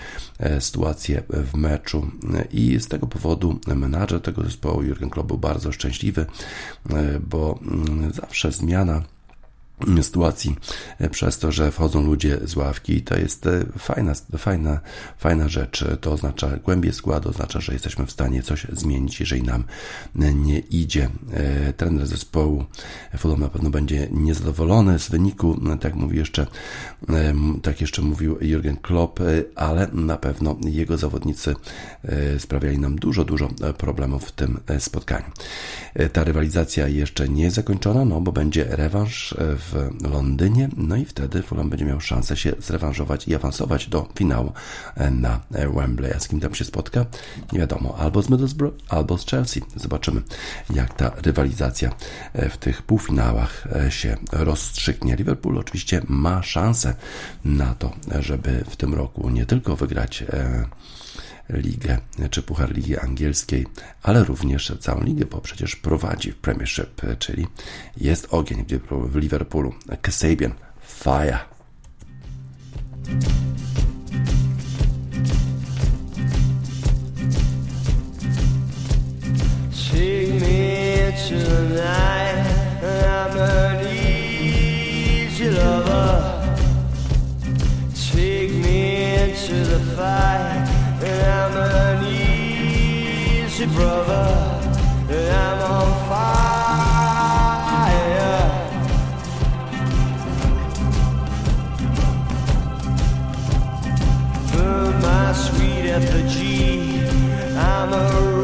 sytuację 0.59 1.23
w 1.29 1.55
meczu 1.55 2.11
i 2.51 2.79
z 2.79 2.87
tego 2.87 3.07
powodu 3.07 3.59
menadżer 3.67 4.21
tego 4.21 4.43
zespołu 4.43 4.83
Jurgen 4.83 5.09
Klopp 5.09 5.27
był 5.27 5.37
bardzo 5.37 5.71
szczęśliwy, 5.71 6.25
bo 7.29 7.59
mm, 7.61 8.13
zawsze 8.13 8.51
zmiana 8.51 9.03
sytuacji 10.01 10.55
e, 10.99 11.09
przez 11.09 11.39
to, 11.39 11.51
że 11.51 11.71
wchodzą 11.71 12.05
ludzie 12.05 12.37
z 12.43 12.55
ławki. 12.55 13.01
To 13.01 13.17
jest 13.17 13.47
e, 13.47 13.65
fajna, 13.77 14.13
fajna, 14.37 14.79
fajna 15.17 15.47
rzecz. 15.47 15.85
To 16.01 16.11
oznacza 16.11 16.57
głębie 16.57 16.93
składu, 16.93 17.29
oznacza, 17.29 17.59
że 17.59 17.73
jesteśmy 17.73 18.05
w 18.05 18.11
stanie 18.11 18.43
coś 18.43 18.67
zmienić, 18.73 19.19
jeżeli 19.19 19.43
nam 19.43 19.63
nie 20.35 20.59
idzie. 20.59 21.09
E, 21.33 21.73
trener 21.73 22.07
zespołu 22.07 22.65
Fulham 23.17 23.39
na 23.39 23.49
pewno 23.49 23.69
będzie 23.69 24.07
niezadowolony 24.11 24.99
z 24.99 25.09
wyniku, 25.09 25.59
tak 25.79 25.95
mówi 25.95 26.17
jeszcze, 26.17 26.47
tak 27.63 27.81
jeszcze 27.81 28.01
mówił 28.01 28.37
Jurgen 28.41 28.77
Klopp, 28.77 29.19
ale 29.55 29.87
na 29.93 30.17
pewno 30.17 30.57
jego 30.65 30.97
zawodnicy 30.97 31.55
sprawiali 32.37 32.79
nam 32.79 32.95
dużo, 32.95 33.25
dużo 33.25 33.49
problemów 33.77 34.23
w 34.23 34.31
tym 34.31 34.59
spotkaniu. 34.79 35.25
Ta 36.13 36.23
rywalizacja 36.23 36.87
jeszcze 36.87 37.29
nie 37.29 37.43
jest 37.43 37.55
zakończona, 37.55 38.05
no 38.05 38.21
bo 38.21 38.31
będzie 38.31 38.65
rewanż 38.69 39.35
w 39.39 39.66
w 39.71 39.89
Londynie, 40.11 40.69
no 40.77 40.95
i 40.95 41.05
wtedy 41.05 41.43
Fulham 41.43 41.69
będzie 41.69 41.85
miał 41.85 42.01
szansę 42.01 42.37
się 42.37 42.53
zrewanżować 42.59 43.27
i 43.27 43.35
awansować 43.35 43.87
do 43.87 44.09
finału 44.15 44.51
e, 44.95 45.11
na 45.11 45.39
e, 45.53 45.69
Wembley. 45.69 46.13
A 46.13 46.19
z 46.19 46.27
kim 46.27 46.39
tam 46.39 46.55
się 46.55 46.65
spotka? 46.65 47.05
Nie 47.51 47.59
wiadomo, 47.59 47.95
albo 47.97 48.21
z 48.21 48.29
Middlesbrough, 48.29 48.75
albo 48.89 49.17
z 49.17 49.25
Chelsea. 49.25 49.61
Zobaczymy, 49.75 50.21
jak 50.69 50.93
ta 50.93 51.11
rywalizacja 51.21 51.91
e, 52.33 52.49
w 52.49 52.57
tych 52.57 52.81
półfinałach 52.81 53.67
się 53.89 54.17
rozstrzygnie. 54.31 55.15
Liverpool 55.15 55.57
oczywiście 55.57 56.01
ma 56.07 56.43
szansę 56.43 56.95
na 57.45 57.75
to, 57.75 57.91
żeby 58.19 58.63
w 58.69 58.75
tym 58.75 58.93
roku 58.93 59.29
nie 59.29 59.45
tylko 59.45 59.75
wygrać 59.75 60.23
ligę 61.49 61.97
czy 62.31 62.41
Puchar 62.41 62.75
Ligi 62.75 62.97
Angielskiej, 62.97 63.67
ale 64.03 64.23
również 64.23 64.73
całą 64.79 65.03
ligę, 65.03 65.25
bo 65.25 65.41
przecież 65.41 65.75
prowadzi 65.75 66.33
Premiership, 66.33 67.01
czyli 67.19 67.47
jest 67.97 68.27
ogień 68.31 68.65
w 68.91 69.15
Liverpoolu. 69.15 69.73
Kasabian, 70.01 70.53
fire. 70.81 71.39
Lover. 85.39 86.57
Take 87.95 88.51
me 88.51 89.29
into 89.29 89.63
the 89.65 89.79
I'm 91.09 91.55
an 91.57 92.03
easy 92.05 93.65
brother, 93.67 94.27
I'm 95.09 95.61
on 95.61 95.89
fire. 96.09 96.87
Burn 104.51 105.01
my 105.01 105.33
sweet 105.33 105.85
effigy, 105.97 107.07
I'm 107.57 107.93
a 107.93 108.36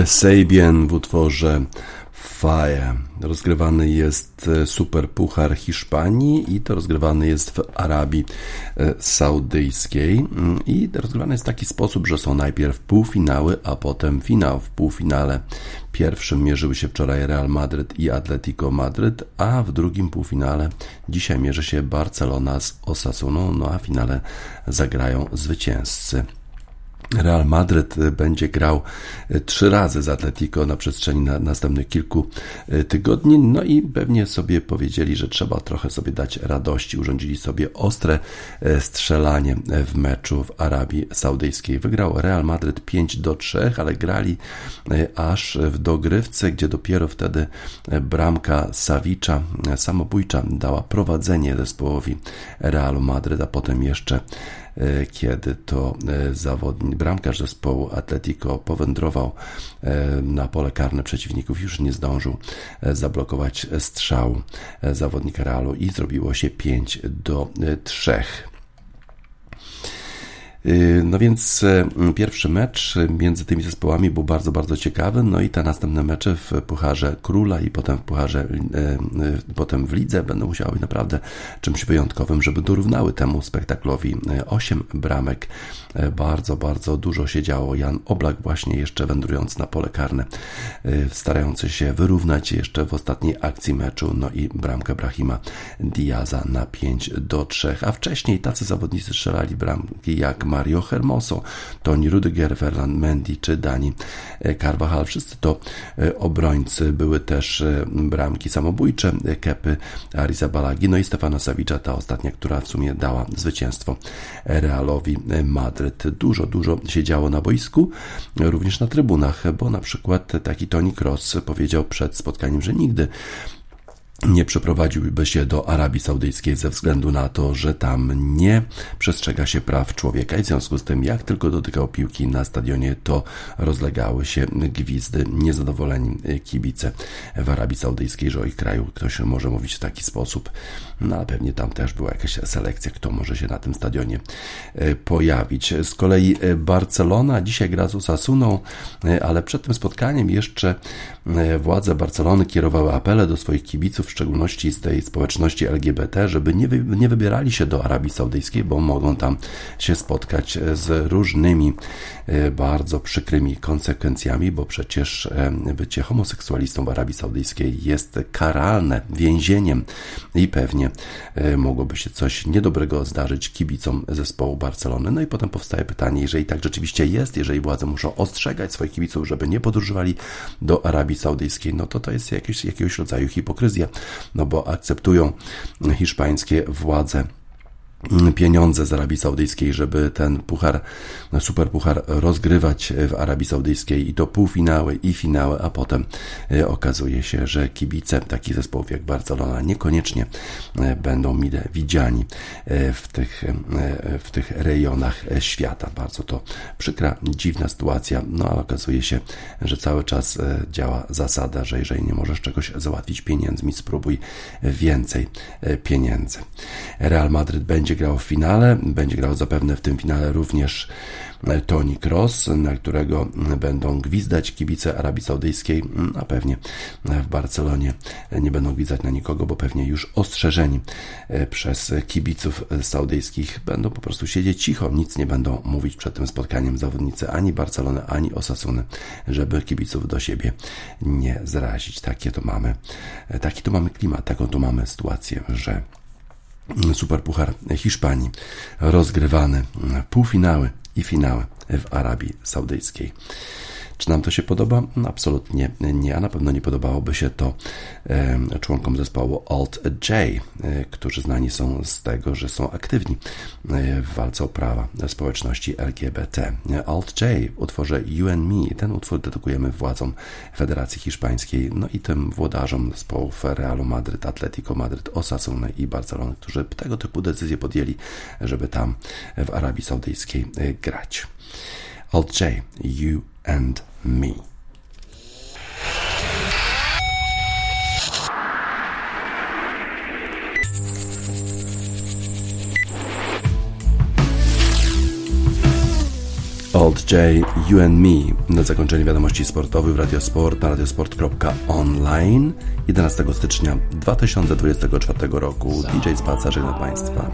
Kasabian 0.00 0.86
w 0.86 0.92
utworze 0.92 1.64
Fire. 2.12 2.94
Rozgrywany 3.20 3.90
jest 3.90 4.48
e, 4.48 4.66
Super 4.66 5.10
Puchar 5.10 5.56
Hiszpanii 5.56 6.54
i 6.54 6.60
to 6.60 6.74
rozgrywany 6.74 7.26
jest 7.26 7.50
w 7.50 7.60
Arabii 7.74 8.24
e, 8.76 8.94
Saudyjskiej. 8.98 10.18
Mm, 10.18 10.60
I 10.66 10.90
rozgrywany 10.94 11.34
jest 11.34 11.44
w 11.44 11.46
taki 11.46 11.66
sposób, 11.66 12.06
że 12.06 12.18
są 12.18 12.34
najpierw 12.34 12.78
półfinały, 12.78 13.58
a 13.64 13.76
potem 13.76 14.20
finał. 14.20 14.60
W 14.60 14.70
półfinale 14.70 15.40
pierwszym 15.92 16.44
mierzyły 16.44 16.74
się 16.74 16.88
wczoraj 16.88 17.26
Real 17.26 17.48
Madryt 17.48 17.98
i 17.98 18.10
Atletico 18.10 18.70
Madryt, 18.70 19.24
a 19.36 19.62
w 19.62 19.72
drugim 19.72 20.08
półfinale 20.08 20.68
dzisiaj 21.08 21.38
mierzy 21.38 21.62
się 21.62 21.82
Barcelona 21.82 22.60
z 22.60 22.78
Osasuną, 22.82 23.52
no 23.52 23.70
a 23.72 23.78
w 23.78 23.82
finale 23.82 24.20
zagrają 24.66 25.26
zwycięzcy. 25.32 26.24
Real 27.18 27.44
Madryt 27.44 27.98
e, 27.98 28.10
będzie 28.10 28.48
grał 28.48 28.82
e, 29.28 29.40
trzy 29.40 29.70
razy 29.70 30.02
z 30.02 30.08
Atletico 30.08 30.66
na 30.66 30.76
przestrzeni 30.76 31.20
na 31.20 31.38
następnych 31.38 31.88
kilku 31.88 32.26
e, 32.68 32.84
tygodni, 32.84 33.38
no 33.38 33.62
i 33.62 33.82
pewnie 33.82 34.26
sobie 34.26 34.60
powiedzieli, 34.60 35.16
że 35.16 35.28
trzeba 35.28 35.60
trochę 35.60 35.90
sobie 35.90 36.12
dać 36.12 36.36
radości. 36.36 36.98
Urządzili 36.98 37.36
sobie 37.36 37.72
ostre 37.72 38.18
strzelanie 38.80 39.56
w 39.86 39.94
meczu 39.94 40.44
w 40.44 40.60
Arabii 40.60 41.06
Saudyjskiej. 41.12 41.78
Wygrał 41.78 42.20
Real 42.20 42.44
Madryt 42.44 42.84
5 42.84 43.16
do 43.16 43.34
3, 43.34 43.72
ale 43.76 43.94
grali 43.94 44.36
aż 45.14 45.58
w 45.60 45.78
dogrywce, 45.78 46.52
gdzie 46.52 46.68
dopiero 46.68 47.08
wtedy 47.08 47.46
bramka 48.00 48.68
Sawicza 48.72 49.42
samobójcza 49.76 50.42
dała 50.50 50.82
prowadzenie 50.82 51.56
zespołowi 51.56 52.18
Realu 52.60 53.00
Madryt, 53.00 53.40
a 53.40 53.46
potem 53.46 53.82
jeszcze 53.82 54.20
E, 54.69 54.69
kiedy 55.10 55.54
to 55.54 55.96
e, 56.08 56.34
zawodnik, 56.34 56.96
bramkarz 56.96 57.38
zespołu 57.38 57.90
Atletico 57.92 58.58
powędrował 58.58 59.32
e, 59.82 60.22
na 60.22 60.48
pole 60.48 60.70
karne 60.70 61.02
przeciwników, 61.02 61.60
już 61.60 61.80
nie 61.80 61.92
zdążył 61.92 62.36
zablokować 62.82 63.66
strzału 63.78 64.42
zawodnika 64.92 65.44
Realu 65.44 65.74
i 65.74 65.90
zrobiło 65.90 66.34
się 66.34 66.50
5 66.50 66.98
do 67.04 67.48
3. 67.84 68.22
Y, 70.66 71.02
no 71.04 71.18
więc 71.18 71.62
e, 71.62 71.88
pierwszy 72.14 72.48
mecz 72.48 72.94
między 73.18 73.44
tymi 73.44 73.62
zespołami 73.62 74.10
był 74.10 74.24
bardzo, 74.24 74.52
bardzo 74.52 74.76
ciekawy. 74.76 75.22
No 75.22 75.40
i 75.40 75.48
te 75.48 75.62
następne 75.62 76.02
mecze 76.02 76.36
w 76.36 76.52
Pucharze 76.66 77.16
Króla 77.22 77.60
i 77.60 77.70
potem 77.70 77.96
w 77.98 78.00
Pucharze, 78.00 78.40
e, 78.40 78.98
potem 79.54 79.86
w 79.86 79.92
Lidze 79.92 80.22
będą 80.22 80.46
musiały 80.46 80.72
być 80.72 80.80
naprawdę 80.80 81.18
czymś 81.60 81.84
wyjątkowym, 81.84 82.42
żeby 82.42 82.62
dorównały 82.62 83.12
temu 83.12 83.42
spektaklowi. 83.42 84.16
Osiem 84.46 84.84
bramek, 84.94 85.48
bardzo, 86.16 86.56
bardzo 86.56 86.96
dużo 86.96 87.26
się 87.26 87.42
działo. 87.42 87.74
Jan 87.74 87.98
Oblak 88.04 88.42
właśnie 88.42 88.76
jeszcze 88.76 89.06
wędrując 89.06 89.58
na 89.58 89.66
pole 89.66 89.88
karne, 89.88 90.24
starający 91.12 91.68
się 91.68 91.92
wyrównać 91.92 92.52
jeszcze 92.52 92.86
w 92.86 92.94
ostatniej 92.94 93.36
akcji 93.40 93.74
meczu. 93.74 94.14
No 94.16 94.30
i 94.30 94.48
bramkę 94.48 94.94
Brahima 94.94 95.38
Diaza 95.80 96.44
na 96.48 96.66
5 96.66 97.10
do 97.20 97.44
3. 97.44 97.76
A 97.80 97.92
wcześniej 97.92 98.38
tacy 98.38 98.64
zawodnicy 98.64 99.14
strzelali 99.14 99.56
bramki 99.56 100.18
jak 100.18 100.44
Mario 100.50 100.80
Hermoso, 100.80 101.42
Toni 101.82 102.10
Rudiger, 102.10 102.56
Ferland 102.56 102.98
Mendy 102.98 103.36
czy 103.36 103.56
Dani 103.56 103.92
Carvajal. 104.60 105.04
Wszyscy 105.04 105.36
to 105.40 105.60
e, 105.98 106.18
obrońcy. 106.18 106.92
Były 106.92 107.20
też 107.20 107.60
e, 107.60 107.84
bramki 107.86 108.48
samobójcze 108.48 109.12
Kepy 109.40 109.76
Balagi, 110.52 110.88
no 110.88 110.96
i 110.96 111.04
Stefana 111.04 111.38
Savicza, 111.38 111.78
ta 111.78 111.94
ostatnia, 111.94 112.30
która 112.30 112.60
w 112.60 112.68
sumie 112.68 112.94
dała 112.94 113.26
zwycięstwo 113.36 113.96
Realowi 114.44 115.16
Madryt. 115.44 116.08
Dużo, 116.08 116.46
dużo 116.46 116.78
się 116.88 117.04
działo 117.04 117.30
na 117.30 117.40
boisku, 117.40 117.90
również 118.36 118.80
na 118.80 118.86
trybunach, 118.86 119.52
bo 119.52 119.70
na 119.70 119.78
przykład 119.78 120.32
taki 120.42 120.66
Toni 120.66 120.92
Cross 121.00 121.36
powiedział 121.46 121.84
przed 121.84 122.16
spotkaniem, 122.16 122.62
że 122.62 122.72
nigdy 122.72 123.08
nie 124.28 124.44
przeprowadziłby 124.44 125.26
się 125.26 125.46
do 125.46 125.68
Arabii 125.68 126.00
Saudyjskiej 126.00 126.56
ze 126.56 126.70
względu 126.70 127.12
na 127.12 127.28
to, 127.28 127.54
że 127.54 127.74
tam 127.74 128.36
nie 128.36 128.62
przestrzega 128.98 129.46
się 129.46 129.60
praw 129.60 129.94
człowieka 129.94 130.36
i 130.36 130.42
w 130.42 130.46
związku 130.46 130.78
z 130.78 130.84
tym, 130.84 131.04
jak 131.04 131.22
tylko 131.22 131.50
dotykał 131.50 131.88
piłki 131.88 132.26
na 132.26 132.44
stadionie, 132.44 132.96
to 133.04 133.22
rozlegały 133.58 134.24
się 134.24 134.46
gwizdy, 134.52 135.24
niezadowoleni 135.32 136.18
kibice 136.44 136.92
w 137.36 137.50
Arabii 137.50 137.76
Saudyjskiej, 137.76 138.30
że 138.30 138.40
o 138.40 138.44
ich 138.44 138.56
kraju 138.56 138.84
ktoś 138.94 139.20
może 139.20 139.50
mówić 139.50 139.74
w 139.74 139.78
taki 139.78 140.04
sposób. 140.04 140.50
No 141.00 141.16
a 141.16 141.24
pewnie 141.24 141.52
tam 141.52 141.70
też 141.70 141.92
była 141.92 142.10
jakaś 142.10 142.40
selekcja, 142.44 142.90
kto 142.90 143.10
może 143.10 143.36
się 143.36 143.46
na 143.46 143.58
tym 143.58 143.74
stadionie 143.74 144.20
e, 144.74 144.94
pojawić. 144.94 145.74
Z 145.82 145.94
kolei 145.94 146.36
e, 146.40 146.56
Barcelona 146.56 147.42
dzisiaj 147.42 147.70
gra 147.70 147.88
z 147.88 147.94
Osasuną, 147.94 148.58
e, 149.04 149.24
ale 149.24 149.42
przed 149.42 149.62
tym 149.62 149.74
spotkaniem 149.74 150.30
jeszcze 150.30 150.74
władze 151.60 151.94
Barcelony 151.94 152.46
kierowały 152.46 152.92
apele 152.92 153.26
do 153.26 153.36
swoich 153.36 153.62
kibiców, 153.62 154.09
w 154.10 154.12
szczególności 154.12 154.72
z 154.72 154.80
tej 154.80 155.02
społeczności 155.02 155.66
LGBT, 155.66 156.28
żeby 156.28 156.54
nie, 156.54 156.68
wy, 156.68 156.84
nie 156.96 157.08
wybierali 157.08 157.52
się 157.52 157.66
do 157.66 157.84
Arabii 157.84 158.10
Saudyjskiej, 158.10 158.64
bo 158.64 158.80
mogą 158.80 159.16
tam 159.16 159.36
się 159.78 159.94
spotkać 159.94 160.58
z 160.72 161.12
różnymi 161.12 161.72
e, 162.26 162.50
bardzo 162.50 163.00
przykrymi 163.00 163.56
konsekwencjami, 163.56 164.52
bo 164.52 164.64
przecież 164.66 165.26
e, 165.26 165.74
bycie 165.74 166.02
homoseksualistą 166.02 166.84
w 166.84 166.88
Arabii 166.88 167.14
Saudyjskiej 167.14 167.84
jest 167.84 168.18
karalne 168.32 169.00
więzieniem 169.10 169.84
i 170.34 170.48
pewnie 170.48 170.90
e, 171.34 171.56
mogłoby 171.56 171.96
się 171.96 172.10
coś 172.10 172.46
niedobrego 172.46 173.04
zdarzyć 173.04 173.52
kibicom 173.52 174.04
zespołu 174.08 174.56
Barcelony. 174.56 175.10
No 175.10 175.20
i 175.20 175.26
potem 175.26 175.48
powstaje 175.48 175.84
pytanie, 175.84 176.22
jeżeli 176.22 176.44
tak 176.44 176.64
rzeczywiście 176.64 177.06
jest, 177.06 177.36
jeżeli 177.36 177.60
władze 177.60 177.86
muszą 177.86 178.14
ostrzegać 178.14 178.72
swoich 178.72 178.92
kibiców, 178.92 179.28
żeby 179.28 179.48
nie 179.48 179.60
podróżowali 179.60 180.14
do 180.62 180.86
Arabii 180.86 181.16
Saudyjskiej, 181.16 181.74
no 181.74 181.86
to 181.86 182.00
to 182.00 182.10
jest 182.10 182.32
jakieś, 182.32 182.64
jakiegoś 182.64 182.98
rodzaju 182.98 183.28
hipokryzja 183.28 183.88
no 184.34 184.46
bo 184.46 184.68
akceptują 184.68 185.32
hiszpańskie 185.98 186.64
władze 186.68 187.24
pieniądze 188.34 188.86
z 188.86 188.92
Arabii 188.92 189.16
Saudyjskiej, 189.16 189.72
żeby 189.72 190.10
ten 190.10 190.38
puchar, 190.38 190.80
super 191.38 191.70
puchar 191.70 192.02
rozgrywać 192.06 192.92
w 193.08 193.14
Arabii 193.14 193.46
Saudyjskiej 193.46 194.08
i 194.08 194.14
to 194.14 194.26
półfinały 194.26 194.94
i 194.94 195.12
finały, 195.12 195.62
a 195.62 195.70
potem 195.70 196.04
e, 196.50 196.68
okazuje 196.68 197.22
się, 197.22 197.46
że 197.46 197.68
kibice 197.68 198.20
takich 198.20 198.54
zespołów 198.54 198.90
jak 198.90 199.02
Barcelona 199.02 199.60
niekoniecznie 199.60 200.26
e, 200.78 200.96
będą 200.96 201.34
mile 201.34 201.68
widziani 201.74 202.24
e, 202.64 202.92
w 202.92 203.08
tych, 203.08 203.44
w 204.24 204.30
tych 204.30 204.50
rejonach 204.50 205.24
świata. 205.38 205.90
Bardzo 205.96 206.22
to 206.22 206.42
przykra, 206.78 207.16
dziwna 207.22 207.68
sytuacja, 207.68 208.22
no 208.28 208.44
ale 208.44 208.60
okazuje 208.60 209.02
się, 209.02 209.20
że 209.62 209.76
cały 209.76 210.04
czas 210.04 210.38
działa 210.70 211.06
zasada, 211.10 211.64
że 211.64 211.78
jeżeli 211.78 212.04
nie 212.04 212.14
możesz 212.14 212.40
czegoś 212.40 212.72
załatwić 212.76 213.20
pieniędzmi, 213.20 213.72
spróbuj 213.72 214.18
więcej 214.62 215.26
pieniędzy. 215.84 216.38
Real 216.98 217.30
Madryt 217.30 217.64
będzie 217.64 217.89
będzie 217.90 218.04
grał 218.04 218.18
w 218.18 218.22
finale. 218.22 218.78
Będzie 218.82 219.16
grał 219.16 219.34
zapewne 219.34 219.76
w 219.76 219.80
tym 219.80 219.98
finale 219.98 220.32
również 220.32 220.88
Tony 221.66 221.96
Cross, 221.96 222.46
na 222.46 222.76
którego 222.76 223.28
będą 223.60 224.00
gwizdać 224.00 224.54
kibice 224.54 224.98
Arabii 224.98 225.24
Saudyjskiej, 225.24 225.82
a 226.14 226.24
pewnie 226.24 226.56
w 227.04 227.26
Barcelonie 227.26 227.94
nie 228.40 228.50
będą 228.50 228.74
gwizdać 228.74 229.02
na 229.02 229.10
nikogo, 229.10 229.46
bo 229.46 229.56
pewnie 229.56 229.86
już 229.86 230.12
ostrzeżeni 230.14 230.80
przez 231.50 231.92
kibiców 232.06 232.64
saudyjskich 232.82 233.60
będą 233.66 233.90
po 233.90 234.00
prostu 234.00 234.26
siedzieć 234.26 234.64
cicho, 234.64 234.90
nic 234.90 235.18
nie 235.18 235.26
będą 235.26 235.62
mówić 235.64 235.96
przed 235.96 236.14
tym 236.14 236.26
spotkaniem 236.26 236.78
zawodnicy 236.78 237.30
ani 237.30 237.52
Barcelony, 237.52 238.06
ani 238.06 238.34
Osasuny, 238.34 238.84
żeby 239.28 239.62
kibiców 239.62 240.08
do 240.08 240.20
siebie 240.20 240.52
nie 241.02 241.40
zrazić. 241.44 242.00
Takie 242.00 242.30
to 242.30 242.40
mamy, 242.44 242.74
taki 243.40 243.62
to 243.62 243.70
mamy 243.70 243.90
klimat, 243.90 244.24
taką 244.24 244.46
to 244.46 244.58
mamy 244.58 244.86
sytuację, 244.86 245.42
że 245.48 245.82
Superpuchar 246.92 247.54
Hiszpanii 247.76 248.30
rozgrywany 248.80 249.64
półfinały 250.10 250.70
i 250.96 251.02
finały 251.02 251.44
w 251.68 251.94
Arabii 251.94 252.32
Saudyjskiej. 252.42 253.12
Czy 254.00 254.10
nam 254.10 254.22
to 254.22 254.30
się 254.30 254.42
podoba? 254.42 254.82
No, 254.96 255.08
absolutnie 255.08 255.70
nie, 255.80 256.16
a 256.16 256.20
na 256.20 256.28
pewno 256.28 256.50
nie 256.50 256.60
podobałoby 256.60 257.14
się 257.14 257.30
to 257.30 257.54
członkom 258.60 258.96
zespołu 258.96 259.42
Alt-J, 259.48 260.10
e, 260.10 260.84
którzy 260.90 261.22
znani 261.22 261.50
są 261.50 261.84
z 261.84 262.02
tego, 262.02 262.34
że 262.34 262.48
są 262.48 262.70
aktywni 262.70 263.16
e, 263.70 264.02
w 264.02 264.14
walce 264.14 264.44
o 264.44 264.48
prawa 264.48 264.88
społeczności 265.08 265.74
LGBT. 265.78 266.52
Alt-J 266.86 267.50
w 267.56 267.58
utworze 267.58 268.02
You 268.06 268.28
and 268.28 268.52
Me, 268.52 268.74
ten 268.74 268.92
utwór 268.92 269.20
dedykujemy 269.20 269.70
władzom 269.70 270.14
Federacji 270.56 271.00
Hiszpańskiej, 271.00 271.70
no 271.74 271.88
i 271.94 271.98
tym 271.98 272.30
włodarzom 272.30 272.90
zespołów 272.90 273.44
Realu 273.44 273.84
Madryt, 273.84 274.26
Atletico 274.26 274.74
Madryt, 274.74 275.08
Osasuna 275.14 275.68
i 275.68 275.86
Barcelony, 275.86 276.34
którzy 276.40 276.64
tego 276.64 276.96
typu 276.96 277.22
decyzje 277.22 277.58
podjęli, 277.58 277.94
żeby 278.40 278.68
tam 278.68 278.94
w 279.36 279.50
Arabii 279.50 279.84
Saudyjskiej 279.84 280.46
e, 280.56 280.74
grać. 282.12 282.40
Alt-J, 282.40 282.62
You 282.84 283.22
and 283.44 283.82
me. 284.04 284.34
Old 296.74 297.12
J, 297.12 297.44
You 297.68 297.80
and 297.80 297.98
Me. 297.98 298.34
Na 298.48 298.62
zakończenie 298.62 299.04
wiadomości 299.04 299.44
sportowych 299.44 299.94
w 299.94 299.98
Radiosport 299.98 300.62
na 300.62 300.68
radiosport.online 300.68 302.52
11 302.88 303.24
stycznia 303.32 303.76
2024 303.90 305.28
roku. 305.32 305.82
DJ 305.92 306.16
Spaca 306.16 306.50
żegna 306.50 306.72
Państwa. 306.72 307.30